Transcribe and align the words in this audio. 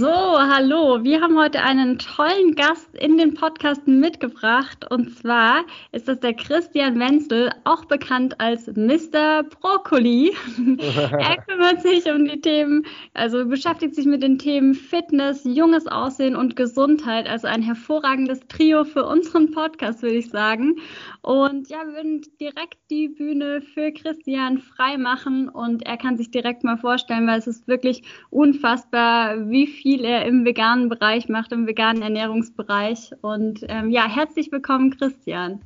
So, 0.00 0.08
hallo. 0.08 1.04
Wir 1.04 1.20
haben 1.20 1.38
heute 1.38 1.60
einen 1.60 1.98
tollen 1.98 2.54
Gast 2.54 2.88
in 2.94 3.18
den 3.18 3.34
Podcast 3.34 3.86
mitgebracht. 3.86 4.90
Und 4.90 5.14
zwar 5.14 5.66
ist 5.92 6.08
das 6.08 6.20
der 6.20 6.32
Christian 6.32 6.98
Wenzel, 6.98 7.50
auch 7.64 7.84
bekannt 7.84 8.40
als 8.40 8.66
Mr. 8.66 9.42
Brokkoli. 9.42 10.32
er 10.78 11.36
kümmert 11.42 11.82
sich 11.82 12.10
um 12.10 12.24
die 12.24 12.40
Themen, 12.40 12.86
also 13.12 13.44
beschäftigt 13.44 13.94
sich 13.94 14.06
mit 14.06 14.22
den 14.22 14.38
Themen 14.38 14.72
Fitness, 14.72 15.42
junges 15.44 15.86
Aussehen 15.86 16.34
und 16.34 16.56
Gesundheit. 16.56 17.28
Also 17.28 17.48
ein 17.48 17.60
hervorragendes 17.60 18.40
Trio 18.48 18.84
für 18.84 19.04
unseren 19.04 19.50
Podcast, 19.50 20.00
würde 20.00 20.16
ich 20.16 20.30
sagen. 20.30 20.76
Und 21.20 21.68
ja, 21.68 21.84
wir 21.84 21.92
würden 21.92 22.22
direkt 22.40 22.78
die 22.88 23.08
Bühne 23.08 23.60
für 23.60 23.92
Christian 23.92 24.56
freimachen 24.56 25.50
und 25.50 25.84
er 25.84 25.98
kann 25.98 26.16
sich 26.16 26.30
direkt 26.30 26.64
mal 26.64 26.78
vorstellen, 26.78 27.26
weil 27.26 27.38
es 27.38 27.46
ist 27.46 27.68
wirklich 27.68 28.02
unfassbar, 28.30 29.50
wie 29.50 29.66
viel 29.66 29.89
er 29.98 30.24
im 30.26 30.44
veganen 30.44 30.88
Bereich 30.88 31.28
macht, 31.28 31.52
im 31.52 31.66
veganen 31.66 32.02
Ernährungsbereich. 32.02 33.12
Und 33.22 33.64
ähm, 33.68 33.90
ja, 33.90 34.08
herzlich 34.08 34.52
willkommen, 34.52 34.96
Christian. 34.96 35.60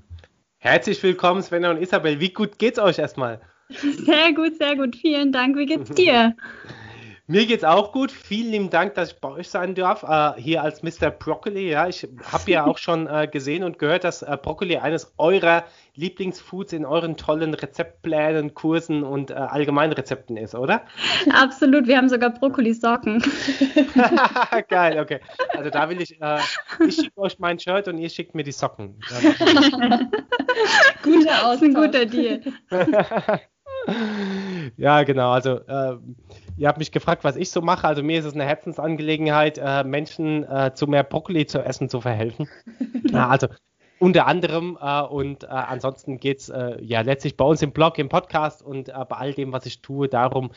Herzlich 0.58 1.02
willkommen, 1.02 1.42
Svenja 1.42 1.70
und 1.70 1.82
Isabel. 1.82 2.20
Wie 2.20 2.32
gut 2.32 2.58
geht's 2.58 2.78
euch 2.78 2.98
erstmal? 2.98 3.40
Sehr 3.68 4.32
gut, 4.32 4.56
sehr 4.56 4.76
gut. 4.76 4.96
Vielen 4.96 5.32
Dank. 5.32 5.56
Wie 5.56 5.66
geht's 5.66 5.90
dir? 5.90 6.34
Mir 7.26 7.46
geht's 7.46 7.64
auch 7.64 7.92
gut. 7.92 8.12
Vielen 8.12 8.50
lieben 8.50 8.70
Dank, 8.70 8.94
dass 8.94 9.12
ich 9.12 9.20
bei 9.20 9.30
euch 9.30 9.48
sein 9.48 9.74
darf. 9.74 10.02
Äh, 10.02 10.40
hier 10.40 10.62
als 10.62 10.82
Mr. 10.82 11.10
Broccoli. 11.10 11.70
Ja, 11.70 11.88
ich 11.88 12.06
habe 12.30 12.50
ja 12.50 12.66
auch 12.66 12.76
schon 12.76 13.06
äh, 13.06 13.26
gesehen 13.26 13.64
und 13.64 13.78
gehört, 13.78 14.04
dass 14.04 14.20
äh, 14.20 14.36
Broccoli 14.40 14.76
eines 14.76 15.14
eurer 15.16 15.64
Lieblingsfoods 15.96 16.72
in 16.72 16.84
euren 16.84 17.16
tollen 17.16 17.54
Rezeptplänen, 17.54 18.54
Kursen 18.54 19.04
und 19.04 19.30
äh, 19.30 19.34
allgemeinen 19.34 19.92
Rezepten 19.92 20.36
ist, 20.36 20.54
oder? 20.54 20.82
Absolut. 21.32 21.86
Wir 21.86 21.96
haben 21.96 22.08
sogar 22.08 22.30
Brokkoli-Socken. 22.30 23.22
Geil, 24.68 24.98
okay. 24.98 25.20
Also 25.56 25.70
da 25.70 25.88
will 25.88 26.00
ich, 26.00 26.20
äh, 26.20 26.38
ich 26.86 26.96
schicke 26.96 27.20
euch 27.20 27.38
mein 27.38 27.58
Shirt 27.60 27.86
und 27.86 27.98
ihr 27.98 28.08
schickt 28.08 28.34
mir 28.34 28.42
die 28.42 28.52
Socken. 28.52 28.98
guter 31.02 31.46
Aus, 31.46 31.62
ein 31.62 31.74
guter 31.74 32.06
Deal. 32.06 32.40
ja, 34.76 35.02
genau. 35.04 35.30
Also 35.30 35.60
äh, 35.60 35.96
ihr 36.56 36.66
habt 36.66 36.78
mich 36.78 36.90
gefragt, 36.90 37.22
was 37.22 37.36
ich 37.36 37.50
so 37.50 37.62
mache. 37.62 37.86
Also 37.86 38.02
mir 38.02 38.18
ist 38.18 38.24
es 38.24 38.34
eine 38.34 38.44
Herzensangelegenheit, 38.44 39.58
äh, 39.62 39.84
Menschen 39.84 40.42
äh, 40.42 40.72
zu 40.74 40.88
mehr 40.88 41.04
Brokkoli 41.04 41.46
zu 41.46 41.60
essen 41.60 41.88
zu 41.88 42.00
verhelfen. 42.00 42.48
ja, 43.12 43.28
also 43.28 43.46
unter 43.98 44.26
anderem 44.26 44.78
äh, 44.80 45.02
und 45.02 45.44
äh, 45.44 45.46
ansonsten 45.46 46.18
geht 46.18 46.40
es 46.40 46.48
äh, 46.48 46.82
ja 46.82 47.00
letztlich 47.00 47.36
bei 47.36 47.44
uns 47.44 47.62
im 47.62 47.72
Blog, 47.72 47.98
im 47.98 48.08
Podcast 48.08 48.62
und 48.62 48.86
bei 48.86 49.16
all 49.16 49.32
dem, 49.32 49.52
was 49.52 49.66
ich 49.66 49.80
tue, 49.82 50.08
darum, 50.08 50.50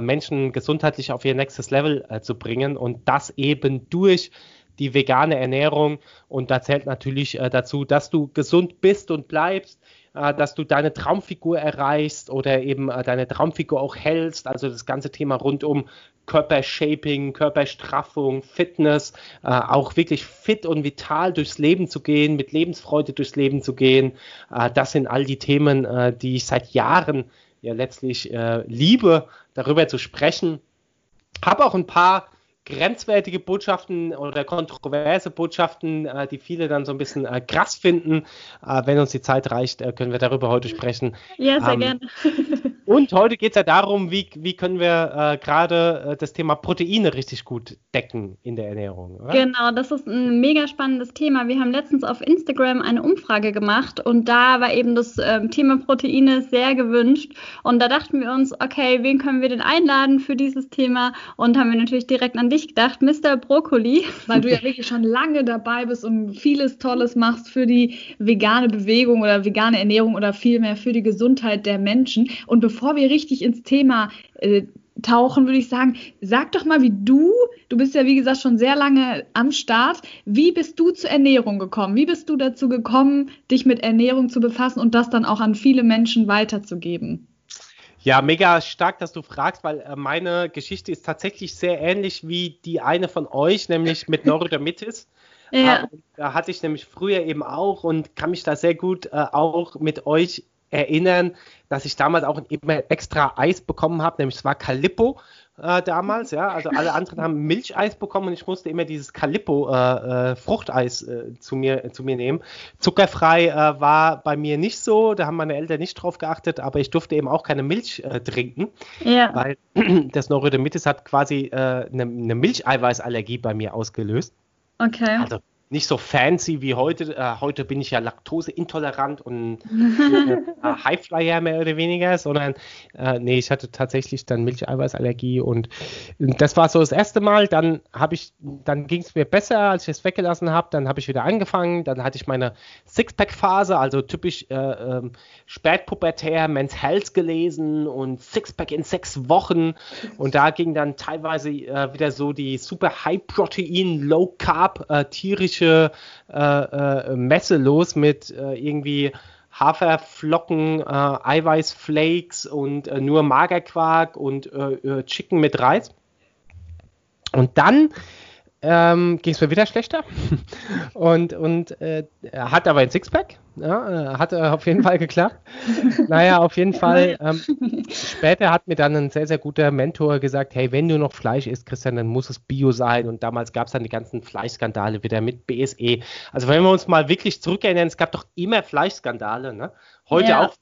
Menschen 0.00 0.52
gesundheitlich 0.52 1.12
auf 1.12 1.24
ihr 1.24 1.34
nächstes 1.34 1.70
Level 1.70 2.06
zu 2.22 2.38
bringen 2.38 2.76
und 2.76 3.08
das 3.08 3.30
eben 3.36 3.88
durch 3.90 4.30
die 4.78 4.94
vegane 4.94 5.38
Ernährung 5.38 5.98
und 6.28 6.50
da 6.50 6.62
zählt 6.62 6.86
natürlich 6.86 7.38
dazu, 7.50 7.84
dass 7.84 8.10
du 8.10 8.28
gesund 8.32 8.80
bist 8.80 9.10
und 9.10 9.28
bleibst, 9.28 9.80
äh, 10.12 10.34
dass 10.34 10.56
du 10.56 10.64
deine 10.64 10.92
Traumfigur 10.92 11.58
erreichst 11.58 12.30
oder 12.30 12.62
eben 12.62 12.90
äh, 12.90 13.04
deine 13.04 13.28
Traumfigur 13.28 13.80
auch 13.80 13.94
hältst. 13.94 14.48
Also 14.48 14.68
das 14.68 14.84
ganze 14.84 15.12
Thema 15.12 15.36
rund 15.36 15.62
um 15.62 15.88
Körpershaping, 16.30 17.32
Körperstraffung, 17.32 18.42
Fitness, 18.42 19.12
äh, 19.42 19.48
auch 19.48 19.96
wirklich 19.96 20.24
fit 20.24 20.64
und 20.64 20.84
vital 20.84 21.32
durchs 21.32 21.58
Leben 21.58 21.88
zu 21.88 22.00
gehen, 22.00 22.36
mit 22.36 22.52
Lebensfreude 22.52 23.12
durchs 23.12 23.36
Leben 23.36 23.62
zu 23.62 23.74
gehen. 23.74 24.12
das 24.74 24.92
sind 24.92 25.06
all 25.06 25.24
die 25.24 25.38
Themen, 25.38 25.86
die 26.18 26.36
ich 26.36 26.46
seit 26.46 26.72
Jahren 26.72 27.24
ja 27.62 27.74
letztlich 27.74 28.30
liebe, 28.66 29.28
darüber 29.54 29.88
zu 29.88 29.98
sprechen. 29.98 30.60
Habe 31.44 31.64
auch 31.64 31.74
ein 31.74 31.86
paar 31.86 32.28
grenzwertige 32.66 33.40
Botschaften 33.40 34.14
oder 34.14 34.44
kontroverse 34.44 35.30
Botschaften, 35.30 36.06
äh, 36.06 36.26
die 36.26 36.38
viele 36.38 36.68
dann 36.68 36.84
so 36.84 36.92
ein 36.92 36.98
bisschen 36.98 37.26
äh, 37.26 37.40
krass 37.40 37.74
finden. 37.74 38.26
Äh, 38.64 38.82
wenn 38.86 38.98
uns 38.98 39.10
die 39.10 39.20
Zeit 39.20 39.50
reicht, 39.50 39.82
äh, 39.82 39.92
können 39.92 40.12
wir 40.12 40.18
darüber 40.18 40.48
heute 40.48 40.68
sprechen. 40.68 41.16
Ja, 41.36 41.60
sehr 41.60 41.74
ähm, 41.74 41.80
gerne. 41.80 42.00
Und 42.90 43.12
heute 43.12 43.36
geht 43.36 43.52
es 43.52 43.54
ja 43.54 43.62
darum, 43.62 44.10
wie, 44.10 44.26
wie 44.34 44.54
können 44.54 44.80
wir 44.80 45.12
äh, 45.14 45.38
gerade 45.38 46.10
äh, 46.10 46.16
das 46.16 46.32
Thema 46.32 46.56
Proteine 46.56 47.14
richtig 47.14 47.44
gut 47.44 47.76
decken 47.94 48.36
in 48.42 48.56
der 48.56 48.66
Ernährung. 48.66 49.20
Oder? 49.20 49.32
Genau, 49.32 49.70
das 49.70 49.92
ist 49.92 50.08
ein 50.08 50.40
mega 50.40 50.66
spannendes 50.66 51.14
Thema. 51.14 51.46
Wir 51.46 51.60
haben 51.60 51.70
letztens 51.70 52.02
auf 52.02 52.20
Instagram 52.20 52.82
eine 52.82 53.00
Umfrage 53.00 53.52
gemacht 53.52 54.04
und 54.04 54.28
da 54.28 54.60
war 54.60 54.74
eben 54.74 54.96
das 54.96 55.18
ähm, 55.18 55.52
Thema 55.52 55.78
Proteine 55.78 56.42
sehr 56.42 56.74
gewünscht. 56.74 57.32
Und 57.62 57.80
da 57.80 57.86
dachten 57.86 58.20
wir 58.22 58.32
uns, 58.32 58.52
okay, 58.54 58.98
wen 59.02 59.18
können 59.18 59.40
wir 59.40 59.50
denn 59.50 59.60
einladen 59.60 60.18
für 60.18 60.34
dieses 60.34 60.68
Thema? 60.68 61.12
Und 61.36 61.56
haben 61.56 61.70
wir 61.70 61.78
natürlich 61.78 62.08
direkt 62.08 62.36
an 62.36 62.50
dich 62.50 62.66
gedacht, 62.66 63.02
Mr. 63.02 63.36
Brokkoli. 63.36 64.04
Weil 64.26 64.40
du 64.40 64.50
ja 64.50 64.60
wirklich 64.64 64.88
schon 64.88 65.04
lange 65.04 65.44
dabei 65.44 65.86
bist 65.86 66.04
und 66.04 66.34
vieles 66.34 66.78
Tolles 66.78 67.14
machst 67.14 67.50
für 67.50 67.68
die 67.68 67.98
vegane 68.18 68.66
Bewegung 68.68 69.22
oder 69.22 69.44
vegane 69.44 69.78
Ernährung 69.78 70.16
oder 70.16 70.32
vielmehr 70.32 70.74
für 70.74 70.92
die 70.92 71.04
Gesundheit 71.04 71.66
der 71.66 71.78
Menschen. 71.78 72.28
Und 72.48 72.58
bevor 72.58 72.79
wir 72.82 73.10
richtig 73.10 73.42
ins 73.42 73.62
Thema 73.62 74.10
äh, 74.34 74.62
tauchen, 75.02 75.46
würde 75.46 75.58
ich 75.58 75.68
sagen, 75.68 75.96
sag 76.20 76.52
doch 76.52 76.64
mal, 76.64 76.82
wie 76.82 76.92
du, 76.92 77.32
du 77.68 77.76
bist 77.76 77.94
ja 77.94 78.04
wie 78.04 78.16
gesagt 78.16 78.40
schon 78.40 78.58
sehr 78.58 78.76
lange 78.76 79.26
am 79.32 79.52
Start, 79.52 80.02
wie 80.24 80.52
bist 80.52 80.78
du 80.78 80.90
zur 80.90 81.10
Ernährung 81.10 81.58
gekommen? 81.58 81.96
Wie 81.96 82.06
bist 82.06 82.28
du 82.28 82.36
dazu 82.36 82.68
gekommen, 82.68 83.30
dich 83.50 83.66
mit 83.66 83.80
Ernährung 83.80 84.28
zu 84.28 84.40
befassen 84.40 84.80
und 84.80 84.94
das 84.94 85.10
dann 85.10 85.24
auch 85.24 85.40
an 85.40 85.54
viele 85.54 85.82
Menschen 85.82 86.28
weiterzugeben? 86.28 87.26
Ja, 88.02 88.22
mega 88.22 88.60
stark, 88.62 88.98
dass 88.98 89.12
du 89.12 89.20
fragst, 89.20 89.62
weil 89.62 89.80
äh, 89.80 89.94
meine 89.94 90.48
Geschichte 90.48 90.90
ist 90.90 91.04
tatsächlich 91.04 91.54
sehr 91.54 91.80
ähnlich 91.80 92.26
wie 92.26 92.58
die 92.64 92.80
eine 92.80 93.08
von 93.08 93.26
euch, 93.26 93.68
nämlich 93.68 94.08
mit 94.08 94.24
Neurodermitis. 94.26 95.06
Ja. 95.52 95.82
Äh, 95.82 95.86
da 96.16 96.32
hatte 96.32 96.50
ich 96.50 96.62
nämlich 96.62 96.86
früher 96.86 97.20
eben 97.20 97.42
auch 97.42 97.84
und 97.84 98.16
kann 98.16 98.30
mich 98.30 98.42
da 98.42 98.56
sehr 98.56 98.74
gut 98.74 99.06
äh, 99.06 99.26
auch 99.32 99.78
mit 99.80 100.06
euch 100.06 100.44
erinnern, 100.70 101.36
dass 101.68 101.84
ich 101.84 101.96
damals 101.96 102.24
auch 102.24 102.40
immer 102.48 102.82
extra 102.90 103.34
Eis 103.36 103.60
bekommen 103.60 104.02
habe, 104.02 104.16
nämlich 104.18 104.36
es 104.36 104.44
war 104.44 104.54
Calippo 104.54 105.18
äh, 105.62 105.82
damals, 105.82 106.30
ja. 106.30 106.48
Also 106.48 106.70
alle 106.70 106.92
anderen 106.92 107.20
haben 107.20 107.42
Milcheis 107.42 107.94
bekommen 107.94 108.28
und 108.28 108.32
ich 108.32 108.46
musste 108.46 108.70
immer 108.70 108.84
dieses 108.84 109.12
Calippo 109.12 109.68
äh, 109.68 110.30
äh, 110.30 110.36
Fruchteis 110.36 111.02
äh, 111.02 111.34
zu 111.38 111.56
mir 111.56 111.92
zu 111.92 112.02
mir 112.02 112.16
nehmen. 112.16 112.40
Zuckerfrei 112.78 113.48
äh, 113.48 113.80
war 113.80 114.22
bei 114.22 114.36
mir 114.36 114.58
nicht 114.58 114.78
so, 114.78 115.14
da 115.14 115.26
haben 115.26 115.36
meine 115.36 115.56
Eltern 115.56 115.78
nicht 115.78 115.94
drauf 115.94 116.18
geachtet, 116.18 116.60
aber 116.60 116.80
ich 116.80 116.90
durfte 116.90 117.14
eben 117.14 117.28
auch 117.28 117.42
keine 117.42 117.62
Milch 117.62 118.00
äh, 118.00 118.20
trinken, 118.20 118.68
ja. 119.04 119.34
weil 119.34 119.56
das 120.12 120.28
Neurodermitis 120.28 120.86
hat 120.86 121.04
quasi 121.04 121.50
eine 121.52 122.06
ne 122.06 122.34
Milcheiweißallergie 122.34 123.38
bei 123.38 123.54
mir 123.54 123.74
ausgelöst. 123.74 124.32
Okay. 124.78 125.18
Also 125.20 125.38
nicht 125.70 125.86
so 125.86 125.96
fancy 125.96 126.60
wie 126.62 126.74
heute. 126.74 127.16
Äh, 127.16 127.36
heute 127.40 127.64
bin 127.64 127.80
ich 127.80 127.92
ja 127.92 128.00
laktoseintolerant 128.00 129.20
und 129.20 129.60
äh, 129.64 130.36
Highflyer 130.62 131.40
mehr 131.40 131.60
oder 131.60 131.76
weniger, 131.76 132.18
sondern 132.18 132.54
äh, 132.98 133.20
nee, 133.20 133.38
ich 133.38 133.52
hatte 133.52 133.70
tatsächlich 133.70 134.26
dann 134.26 134.42
Milcheiweißallergie 134.42 135.40
und 135.40 135.68
das 136.18 136.56
war 136.56 136.68
so 136.68 136.80
das 136.80 136.90
erste 136.90 137.20
Mal. 137.20 137.46
Dann 137.46 137.80
habe 137.92 138.16
ich, 138.16 138.32
dann 138.40 138.88
ging 138.88 139.02
es 139.02 139.14
mir 139.14 139.24
besser, 139.24 139.70
als 139.70 139.84
ich 139.84 139.90
es 139.90 140.04
weggelassen 140.04 140.50
habe. 140.50 140.68
Dann 140.72 140.88
habe 140.88 140.98
ich 140.98 141.06
wieder 141.06 141.22
angefangen. 141.22 141.84
Dann 141.84 142.02
hatte 142.02 142.16
ich 142.16 142.26
meine 142.26 142.54
Sixpack-Phase, 142.86 143.78
also 143.78 144.02
typisch 144.02 144.46
äh, 144.50 144.54
ähm, 144.54 145.12
spätpubertär, 145.46 146.48
Men's 146.48 146.82
Health 146.82 147.14
gelesen 147.14 147.86
und 147.86 148.20
Sixpack 148.20 148.72
in 148.72 148.82
sechs 148.82 149.28
Wochen. 149.28 149.74
Und 150.18 150.34
da 150.34 150.50
ging 150.50 150.74
dann 150.74 150.96
teilweise 150.96 151.50
äh, 151.50 151.94
wieder 151.94 152.10
so 152.10 152.32
die 152.32 152.58
super 152.58 153.04
High-Protein, 153.04 154.00
Low-Carb, 154.00 154.86
äh, 154.88 155.04
tierische 155.04 155.59
typische 155.60 155.92
äh, 156.32 157.12
äh, 157.12 157.16
Messe 157.16 157.56
los 157.56 157.96
mit 157.96 158.30
äh, 158.30 158.54
irgendwie 158.54 159.12
Haferflocken, 159.52 160.80
äh, 160.80 160.84
Eiweißflakes 160.84 162.46
und 162.46 162.88
äh, 162.88 163.00
nur 163.00 163.22
Magerquark 163.22 164.16
und 164.16 164.52
äh, 164.52 165.04
Chicken 165.04 165.40
mit 165.40 165.58
Reis. 165.58 165.92
Und 167.32 167.58
dann 167.58 167.90
ähm, 168.62 169.18
ging 169.22 169.34
es 169.34 169.40
mir 169.40 169.50
wieder 169.50 169.66
schlechter 169.66 170.04
und, 170.94 171.32
und 171.32 171.80
äh, 171.80 172.04
hat 172.34 172.68
aber 172.68 172.80
ein 172.80 172.90
Sixpack 172.90 173.38
Ja, 173.60 174.18
hat 174.18 174.32
äh, 174.32 174.36
auf 174.36 174.66
jeden 174.66 174.82
Fall 174.82 174.98
geklappt. 174.98 175.36
naja, 176.08 176.38
auf 176.38 176.56
jeden 176.56 176.72
Fall. 176.72 177.16
Ähm, 177.20 177.42
später 177.90 178.50
hat 178.50 178.66
mir 178.66 178.76
dann 178.76 178.96
ein 178.96 179.10
sehr, 179.10 179.26
sehr 179.26 179.38
guter 179.38 179.70
Mentor 179.70 180.18
gesagt, 180.18 180.54
hey, 180.54 180.72
wenn 180.72 180.88
du 180.88 180.98
noch 180.98 181.12
Fleisch 181.12 181.46
isst, 181.46 181.66
Christian, 181.66 181.96
dann 181.96 182.06
muss 182.06 182.30
es 182.30 182.38
Bio 182.38 182.72
sein. 182.72 183.08
Und 183.08 183.22
damals 183.22 183.52
gab 183.52 183.66
es 183.66 183.72
dann 183.72 183.82
die 183.82 183.88
ganzen 183.88 184.22
Fleischskandale 184.22 185.02
wieder 185.02 185.20
mit 185.20 185.46
BSE. 185.46 186.00
Also 186.32 186.48
wenn 186.48 186.62
wir 186.62 186.70
uns 186.70 186.88
mal 186.88 187.08
wirklich 187.08 187.42
zurückerinnern, 187.42 187.86
es 187.86 187.96
gab 187.96 188.12
doch 188.12 188.24
immer 188.34 188.62
Fleischskandale. 188.62 189.52
Ne? 189.52 189.72
Heute 190.08 190.30
ja. 190.30 190.46
auch 190.46 190.54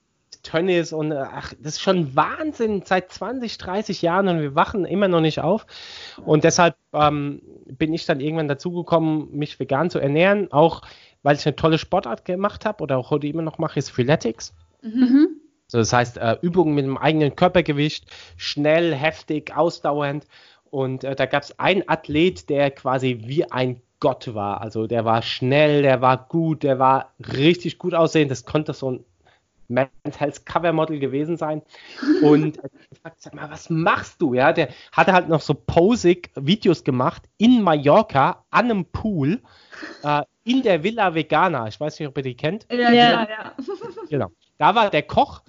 Tönnies 0.43 0.93
und 0.93 1.13
äh, 1.13 1.17
ach, 1.17 1.53
das 1.61 1.75
ist 1.75 1.81
schon 1.81 2.15
Wahnsinn 2.17 2.83
seit 2.85 3.13
20, 3.13 3.59
30 3.59 4.03
Jahren 4.03 4.29
und 4.29 4.41
wir 4.41 4.55
wachen 4.55 4.85
immer 4.85 5.09
noch 5.09 5.21
nicht 5.21 5.41
auf. 5.41 5.67
Und 6.25 6.45
deshalb 6.45 6.77
ähm, 6.93 7.43
bin 7.67 7.93
ich 7.93 8.07
dann 8.07 8.21
irgendwann 8.21 8.49
dazugekommen, 8.49 9.31
mich 9.37 9.59
vegan 9.59 9.91
zu 9.91 9.99
ernähren, 9.99 10.51
auch 10.53 10.83
weil 11.23 11.37
ich 11.37 11.47
eine 11.47 11.57
tolle 11.57 11.79
Sportart 11.79 12.25
gemacht 12.25 12.65
habe 12.65 12.83
oder 12.83 12.99
auch 12.99 13.11
heute 13.11 13.27
immer 13.27 13.43
noch 13.43 13.59
mache, 13.59 13.79
ist 13.79 13.91
Freeletics. 13.91 14.55
Mhm. 14.83 15.29
So, 15.67 15.79
das 15.79 15.93
heißt, 15.93 16.17
äh, 16.17 16.39
Übungen 16.41 16.75
mit 16.75 16.87
dem 16.87 16.97
eigenen 16.97 17.37
Körpergewicht, 17.37 18.07
schnell, 18.37 18.95
heftig, 18.95 19.55
ausdauernd. 19.55 20.27
Und 20.71 21.05
äh, 21.05 21.15
da 21.15 21.27
gab 21.27 21.43
es 21.43 21.59
einen 21.59 21.87
Athlet, 21.87 22.49
der 22.49 22.71
quasi 22.71 23.21
wie 23.25 23.51
ein 23.51 23.83
Gott 24.01 24.35
war. 24.35 24.61
Also 24.61 24.87
der 24.87 25.05
war 25.05 25.23
schnell, 25.23 25.83
der 25.83 26.01
war 26.01 26.29
gut, 26.29 26.63
der 26.63 26.79
war 26.79 27.13
richtig 27.19 27.79
gut 27.79 27.95
aussehend. 27.95 28.31
Das 28.31 28.45
konnte 28.45 28.73
so 28.73 28.93
ein 28.93 29.05
Men's 29.69 30.19
Health 30.19 30.45
Covermodel 30.45 30.99
gewesen 30.99 31.37
sein. 31.37 31.63
Und 32.23 32.59
ich 32.91 33.01
fragte, 33.01 33.21
sag 33.21 33.35
mal, 33.35 33.51
was 33.51 33.71
machst 33.71 34.21
du? 34.21 34.35
Ja, 34.35 34.53
der 34.53 34.69
hatte 34.93 35.13
halt 35.13 35.29
noch 35.29 35.41
so 35.41 35.55
posig 35.55 36.31
Videos 36.35 36.85
gemacht 36.85 37.23
in 37.37 37.63
Mallorca 37.63 38.45
an 38.51 38.71
einem 38.71 38.85
Pool 38.87 39.41
äh, 40.03 40.23
in 40.45 40.63
der 40.63 40.83
Villa 40.83 41.15
Vegana. 41.15 41.69
Ich 41.69 41.79
weiß 41.79 41.99
nicht, 41.99 42.09
ob 42.09 42.17
ihr 42.17 42.23
die 42.23 42.37
kennt. 42.37 42.67
Ja, 42.71 42.91
ja, 42.91 43.29
ja. 43.29 43.55
Genau. 44.09 44.29
Da 44.57 44.75
war 44.75 44.91
der 44.91 45.03
Koch 45.03 45.43